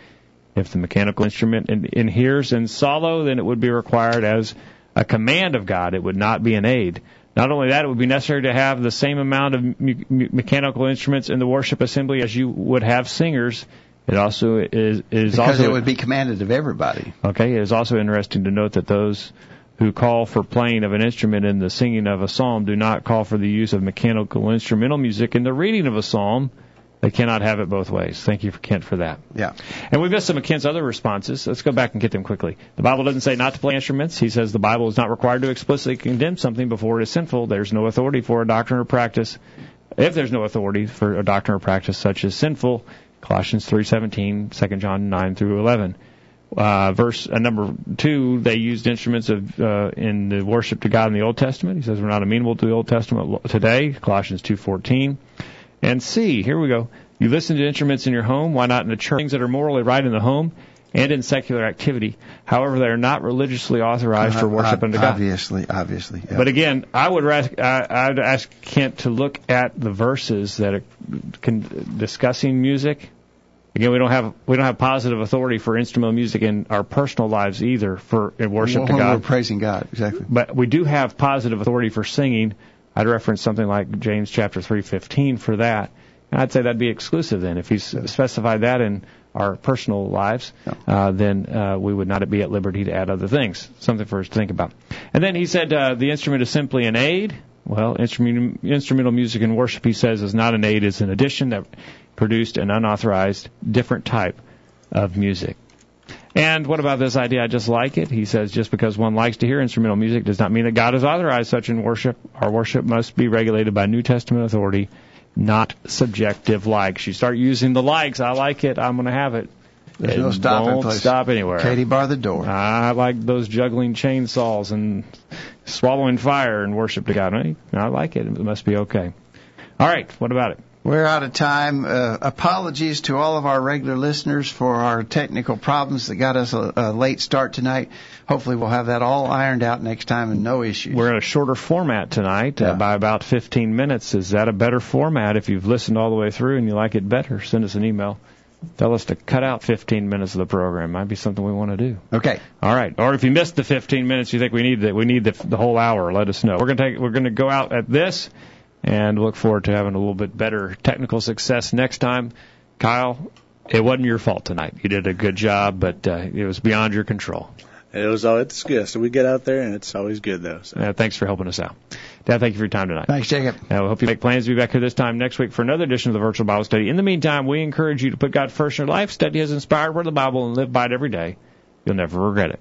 If 0.57 0.71
the 0.71 0.79
mechanical 0.79 1.25
instrument 1.25 1.69
in- 1.69 1.89
inheres 1.93 2.53
in 2.53 2.65
psallo, 2.65 3.25
then 3.25 3.39
it 3.39 3.45
would 3.45 3.61
be 3.61 3.71
required 3.71 4.25
as 4.25 4.55
a 4.95 5.05
command 5.05 5.57
of 5.57 5.67
God. 5.67 5.95
It 5.95 6.03
would 6.03 6.17
not 6.17 6.43
be 6.43 6.55
an 6.55 6.65
aid. 6.65 7.01
Not 7.37 7.51
only 7.51 7.71
that, 7.71 7.85
it 7.85 7.89
would 7.89 7.99
be 7.99 8.07
necessary 8.07 8.43
to 8.43 8.53
have 8.53 8.81
the 8.81 8.93
same 8.93 9.19
amount 9.19 9.55
of 9.57 9.81
me- 9.81 10.05
mechanical 10.09 10.87
instruments 10.87 11.31
in 11.31 11.41
the 11.41 11.47
worship 11.47 11.81
assembly 11.81 12.23
as 12.23 12.35
you 12.35 12.49
would 12.49 12.85
have 12.85 13.09
singers. 13.09 13.67
It 14.07 14.17
also 14.17 14.59
is 14.59 15.03
is 15.11 15.33
Because 15.33 15.39
also 15.39 15.65
it 15.65 15.73
would 15.73 15.85
be 15.85 15.97
commanded 15.97 16.43
of 16.43 16.51
everybody. 16.51 17.13
Okay, 17.25 17.55
it 17.55 17.61
is 17.61 17.73
also 17.73 17.99
interesting 17.99 18.45
to 18.45 18.51
note 18.51 18.73
that 18.73 18.87
those 18.87 19.33
who 19.79 19.93
call 19.93 20.27
for 20.27 20.45
playing 20.45 20.85
of 20.85 20.93
an 20.93 21.03
instrument 21.03 21.45
in 21.45 21.59
the 21.59 21.71
singing 21.71 22.07
of 22.07 22.23
a 22.23 22.29
psalm 22.29 22.65
do 22.65 22.77
not 22.77 23.03
call 23.03 23.25
for 23.25 23.39
the 23.39 23.49
use 23.49 23.73
of 23.73 23.83
mechanical 23.83 24.51
instrumental 24.51 24.99
music 24.99 25.35
in 25.35 25.43
the 25.43 25.53
reading 25.53 25.87
of 25.87 25.97
a 25.97 26.03
psalm. 26.03 26.51
They 27.05 27.11
cannot 27.11 27.43
have 27.43 27.61
it 27.61 27.69
both 27.69 27.91
ways. 27.91 28.19
Thank 28.19 28.45
you, 28.45 28.51
for 28.51 28.59
Kent, 28.61 28.83
for 28.83 28.97
that. 28.97 29.19
Yeah. 29.35 29.53
And 29.91 30.01
we've 30.01 30.11
missed 30.11 30.27
some 30.27 30.39
of 30.39 30.43
Kent's 30.43 30.65
other 30.65 30.83
responses. 30.83 31.47
Let's 31.47 31.61
go 31.61 31.71
back 31.71 31.93
and 31.93 32.01
get 32.01 32.13
them 32.13 32.25
quickly. 32.25 32.57
The 32.77 32.83
Bible 32.83 33.05
doesn't 33.05 33.21
say 33.21 33.37
not 33.37 33.53
to 33.53 33.61
play 33.61 33.75
instruments. 33.75 34.17
He 34.17 34.31
says 34.31 34.53
the 34.55 34.59
Bible 34.59 34.89
is 34.89 34.97
not 34.97 35.11
required 35.11 35.43
to 35.43 35.51
explicitly 35.51 35.99
condemn 35.99 36.39
something 36.39 36.71
before 36.71 37.01
it 37.01 37.03
is 37.03 37.11
sinful. 37.11 37.47
There's 37.47 37.75
no 37.75 37.85
authority 37.85 38.23
for 38.23 38.41
a 38.41 38.47
doctrine 38.47 38.81
or 38.81 38.87
practice. 38.87 39.37
If 39.99 40.15
there's 40.15 40.33
no 40.33 40.45
authority 40.45 40.87
for 40.87 41.19
a 41.19 41.23
doctrine 41.23 41.57
or 41.57 41.59
practice 41.59 41.99
such 41.99 42.25
as 42.25 42.35
sinful, 42.35 42.87
Colossians 43.21 43.69
3:17, 43.69 44.49
2 44.49 44.77
John 44.77 45.11
9 45.11 45.35
through 45.35 45.61
11. 45.61 45.97
Uh, 46.57 46.93
verse 46.93 47.29
uh, 47.29 47.39
number 47.39 47.75
two, 47.99 48.41
they 48.41 48.55
used 48.55 48.87
instruments 48.87 49.29
of 49.29 49.61
uh, 49.61 49.91
in 49.95 50.31
the 50.31 50.43
worship 50.43 50.81
to 50.81 50.89
God 50.89 51.09
in 51.09 51.13
the 51.13 51.21
Old 51.21 51.37
Testament. 51.37 51.77
He 51.77 51.83
says 51.83 52.01
we're 52.01 52.09
not 52.09 52.23
amenable 52.23 52.57
to 52.57 52.65
the 52.65 52.73
Old 52.73 52.89
Testament 52.89 53.45
today. 53.51 53.93
Colossians 53.93 54.41
2:14. 54.41 55.19
And 55.85 56.03
C, 56.03 56.43
here 56.43 56.59
we 56.59 56.69
go. 56.69 56.89
You 57.19 57.29
listen 57.29 57.57
to 57.57 57.67
instruments 57.67 58.07
in 58.07 58.13
your 58.13 58.23
home. 58.23 58.55
Why 58.55 58.67
not 58.67 58.83
in 58.83 58.89
the 58.89 58.97
church? 58.97 59.19
Things 59.19 59.33
that 59.33 59.43
are 59.43 59.49
morally 59.49 59.83
right 59.83 60.05
in 60.05 60.13
the 60.13 60.21
home 60.21 60.53
and 60.95 61.13
in 61.13 61.23
secular 61.23 61.65
activity. 61.65 62.17
However, 62.45 62.79
they 62.79 62.87
are 62.87 62.97
not 62.97 63.23
religiously 63.23 63.83
authorized 63.83 64.39
for 64.39 64.47
uh, 64.47 64.49
worship 64.49 64.83
uh, 64.83 64.87
unto 64.87 64.99
God. 64.99 65.15
Obviously, 65.15 65.67
obviously. 65.69 66.23
yeah. 66.29 66.37
But 66.37 66.49
again, 66.49 66.87
I 66.95 67.09
would 67.09 67.27
ask, 67.27 67.59
I, 67.59 68.09
would 68.09 68.19
ask 68.19 68.49
Kent 68.63 68.99
to 68.99 69.11
look 69.11 69.41
at 69.49 69.79
the 69.79 69.91
verses 69.91 70.57
that 70.59 70.75
are 70.75 70.83
con- 71.43 71.97
discussing 71.99 72.63
music. 72.63 73.11
Again, 73.75 73.91
we 73.91 73.99
don't 73.99 74.11
have 74.11 74.35
we 74.47 74.57
don't 74.57 74.67
have 74.67 74.79
positive 74.79 75.21
authority 75.21 75.59
for 75.59 75.77
instrumental 75.77 76.13
music 76.13 76.43
in 76.43 76.67
our 76.71 76.85
personal 76.85 77.29
lives 77.29 77.61
either 77.61 77.97
for 77.97 78.33
in 78.39 78.53
worship 78.53 78.89
when 78.89 78.99
to 78.99 79.05
we're 79.05 79.19
praising 79.19 79.59
God, 79.59 79.89
exactly. 79.91 80.25
But 80.29 80.55
we 80.55 80.67
do 80.67 80.85
have 80.85 81.19
positive 81.19 81.61
authority 81.61 81.89
for 81.89 82.05
singing. 82.05 82.55
I'd 82.97 83.07
reference 83.07 83.43
something 83.43 83.67
like 83.67 83.99
James 83.99 84.31
chapter 84.31 84.61
three 84.63 84.83
fifteen 84.83 85.37
for 85.37 85.57
that, 85.57 85.91
and 86.31 86.41
I'd 86.41 86.53
say 86.53 86.63
that'd 86.63 86.79
be 86.79 86.89
exclusive 86.89 87.41
then. 87.41 87.59
If 87.59 87.69
he's 87.69 87.85
specified 87.85 88.61
that 88.63 88.81
in 88.81 89.05
our 89.35 89.57
personal 89.57 90.09
lives, 90.09 90.53
uh, 90.87 91.11
then 91.11 91.47
uh, 91.53 91.77
we 91.79 91.93
would 91.93 92.07
not 92.07 92.29
be 92.31 92.43
at 92.43 92.51
liberty 92.51 92.85
to 92.85 92.93
add 92.93 93.11
other 93.11 93.27
things. 93.27 93.69
Something 93.81 94.07
for 94.07 94.21
us 94.21 94.29
to 94.29 94.35
think 94.35 94.53
about. 94.53 94.73
And 95.13 95.25
then 95.25 95.35
he 95.35 95.47
said 95.47 95.73
uh, 95.73 95.95
the 95.97 96.11
instrument 96.11 96.43
is 96.43 96.51
simply 96.51 96.87
an 96.87 96.95
aid. 96.97 97.35
Well, 97.67 97.97
instrument, 97.99 98.61
instrumental 98.63 99.11
music 99.11 99.43
in 99.43 99.57
worship, 99.57 99.85
he 99.85 99.95
says, 99.95 100.23
is 100.23 100.35
not 100.35 100.55
an 100.55 100.65
aid; 100.65 100.85
it's 100.85 101.01
an 101.01 101.11
addition 101.11 101.49
that 101.49 101.67
produced 102.15 102.59
an 102.59 102.71
unauthorized, 102.71 103.49
different 103.69 104.05
type 104.05 104.41
of 104.93 105.17
music. 105.17 105.57
And 106.35 106.67
what 106.67 106.81
about 106.81 106.99
this 106.99 107.17
idea? 107.17 107.45
I 107.45 107.47
just 107.47 107.69
like 107.69 107.97
it. 107.97 108.11
He 108.11 108.25
says 108.25 108.51
just 108.51 108.71
because 108.71 108.99
one 108.99 109.15
likes 109.15 109.37
to 109.39 109.47
hear 109.47 109.61
instrumental 109.61 109.97
music 109.97 110.25
does 110.25 110.41
not 110.41 110.51
mean 110.51 110.65
that 110.65 110.73
God 110.73 110.95
has 110.95 111.05
authorized 111.05 111.49
such 111.49 111.69
in 111.69 111.83
worship. 111.83 112.17
Our 112.35 112.51
worship 112.51 112.85
must 112.85 113.15
be 113.15 113.29
regulated 113.29 113.73
by 113.73 113.87
New 113.87 114.03
Testament 114.03 114.45
authority, 114.45 114.89
not 115.37 115.75
subjective 115.87 116.67
likes. 116.67 117.07
You 117.07 117.13
start 117.13 117.37
using 117.37 117.73
the 117.73 117.83
likes. 117.83 118.19
I 118.19 118.33
like 118.33 118.65
it. 118.65 118.81
I'm 118.81 118.97
going 118.97 119.07
to 119.07 119.13
have 119.13 119.37
it. 119.37 119.49
There's 119.99 120.17
it 120.17 120.19
no 120.19 120.31
stopping 120.33 120.73
won't 120.73 120.83
place. 120.83 120.99
stop 120.99 121.29
anywhere. 121.29 121.61
Katie 121.61 121.85
bar 121.85 122.09
the 122.09 122.17
door. 122.17 122.45
I 122.45 122.91
like 122.91 123.21
those 123.21 123.47
juggling 123.47 123.95
chainsaws 123.95 124.73
and 124.73 125.05
swallowing 125.67 126.19
fire 126.19 126.65
and 126.65 126.77
worship 126.77 127.07
to 127.07 127.15
God. 127.15 127.33
I 127.33 127.55
I 127.73 127.87
like 127.87 128.17
it. 128.17 128.27
It 128.27 128.41
must 128.41 128.65
be 128.65 128.77
okay. 128.77 129.13
All 129.79 129.87
right. 129.87 130.11
What 130.21 130.33
about 130.33 130.53
it? 130.53 130.59
We're 130.85 131.07
out 131.07 131.23
of 131.23 131.33
time. 131.33 131.87
Uh, 131.87 132.19
apologies 132.21 133.01
to 133.03 133.17
all 133.17 133.39
of 133.39 133.47
our 133.47 133.59
regular 133.59 133.97
listeners 133.97 134.51
for 134.51 134.75
our 134.75 135.03
technical 135.03 135.57
problems 135.57 136.09
that 136.09 136.17
got 136.17 136.37
us 136.37 136.53
a, 136.53 136.75
a 136.77 136.93
late 136.93 137.23
start 137.23 137.55
tonight. 137.55 137.89
Hopefully, 138.29 138.57
we'll 138.57 138.69
have 138.69 138.87
that 138.87 139.01
all 139.01 139.27
ironed 139.27 139.63
out 139.63 139.83
next 139.83 140.09
time 140.09 140.31
and 140.31 140.45
no 140.45 140.63
issues. 140.63 140.95
We're 140.95 141.09
in 141.09 141.17
a 141.17 141.23
shorter 141.23 141.55
format 141.55 142.11
tonight 142.11 142.61
uh, 142.61 142.75
by 142.75 142.93
about 142.93 143.25
15 143.25 143.75
minutes. 143.75 144.15
Is 144.15 144.31
that 144.31 144.49
a 144.49 144.53
better 144.53 144.79
format? 144.79 145.39
If 145.39 145.49
you've 145.49 145.65
listened 145.65 145.97
all 145.97 146.11
the 146.11 146.17
way 146.17 146.31
through 146.31 146.59
and 146.59 146.69
you 146.69 146.75
like 146.75 146.95
it 146.97 147.09
better, 147.09 147.41
send 147.41 147.65
us 147.65 147.77
an 147.77 147.85
email. 147.87 148.19
tell 148.77 148.93
us 148.93 149.07
to 149.07 149.17
cut 149.17 149.43
out 149.43 149.63
15 149.63 150.11
minutes 150.11 150.35
of 150.35 150.41
the 150.41 150.47
program. 150.47 150.93
Might 150.93 151.09
be 151.09 151.17
something 151.17 151.43
we 151.43 151.53
want 151.53 151.71
to 151.71 151.79
do. 151.79 151.97
Okay. 152.13 152.39
All 152.61 152.75
right. 152.75 152.93
Or 152.99 153.15
if 153.15 153.25
you 153.25 153.31
missed 153.31 153.57
the 153.57 153.65
15 153.65 154.07
minutes, 154.07 154.35
you 154.35 154.39
think 154.39 154.53
we 154.53 154.63
need 154.63 154.83
the, 154.83 154.93
we 154.93 155.07
need 155.07 155.25
the, 155.25 155.33
the 155.33 155.57
whole 155.57 155.79
hour, 155.79 156.13
let 156.13 156.29
us 156.29 156.45
know. 156.45 156.59
We're 156.61 156.67
to 156.67 156.77
take, 156.77 156.99
we're 156.99 157.09
going 157.09 157.25
to 157.25 157.31
go 157.31 157.49
out 157.49 157.73
at 157.73 157.89
this 157.89 158.29
and 158.85 159.19
look 159.19 159.35
forward 159.35 159.65
to 159.65 159.73
having 159.73 159.95
a 159.95 159.99
little 159.99 160.15
bit 160.15 160.37
better 160.37 160.77
technical 160.83 161.21
success 161.21 161.73
next 161.73 161.99
time. 161.99 162.33
Kyle, 162.79 163.33
it 163.69 163.83
wasn't 163.83 164.05
your 164.05 164.19
fault 164.19 164.45
tonight. 164.45 164.75
You 164.83 164.91
did 164.91 165.07
a 165.07 165.15
good 165.15 165.37
job, 165.37 165.81
but 165.81 166.07
uh, 166.07 166.17
it 166.17 166.45
was 166.45 166.61
beyond 166.61 166.93
your 166.93 167.05
control. 167.05 167.51
It 167.95 168.07
was 168.07 168.25
all 168.25 168.39
it's 168.39 168.63
good. 168.65 168.89
So 168.89 168.99
we 168.99 169.09
get 169.09 169.25
out 169.25 169.45
there, 169.45 169.63
and 169.63 169.75
it's 169.75 169.95
always 169.95 170.21
good 170.21 170.43
though. 170.43 170.61
So. 170.63 170.81
Uh, 170.81 170.93
thanks 170.93 171.17
for 171.17 171.27
helping 171.27 171.47
us 171.47 171.61
out. 171.61 171.77
Dad, 172.25 172.41
thank 172.41 172.55
you 172.55 172.59
for 172.59 172.65
your 172.65 172.69
time 172.69 172.89
tonight. 172.89 173.07
Thanks, 173.07 173.29
Jacob. 173.29 173.55
Uh, 173.71 173.79
we 173.83 173.89
hope 173.89 174.03
you 174.03 174.07
make 174.07 174.21
plans 174.21 174.47
to 174.47 174.51
be 174.51 174.61
back 174.61 174.73
here 174.73 174.81
this 174.81 174.95
time 174.95 175.17
next 175.17 175.39
week 175.39 175.53
for 175.53 175.63
another 175.63 175.85
edition 175.85 176.11
of 176.11 176.15
the 176.15 176.19
Virtual 176.19 176.45
Bible 176.45 176.65
Study. 176.65 176.89
In 176.89 176.97
the 176.97 177.05
meantime, 177.05 177.47
we 177.47 177.63
encourage 177.63 178.03
you 178.03 178.11
to 178.11 178.17
put 178.17 178.33
God 178.33 178.51
first 178.51 178.79
in 178.79 178.87
your 178.87 178.95
life, 178.95 179.13
study 179.13 179.39
His 179.39 179.53
inspired 179.53 179.93
Word 179.93 180.03
of 180.03 180.07
the 180.07 180.13
Bible, 180.13 180.47
and 180.47 180.57
live 180.57 180.73
by 180.73 180.87
it 180.87 180.93
every 180.93 181.09
day. 181.09 181.37
You'll 181.85 181.95
never 181.95 182.21
regret 182.21 182.51
it. 182.51 182.61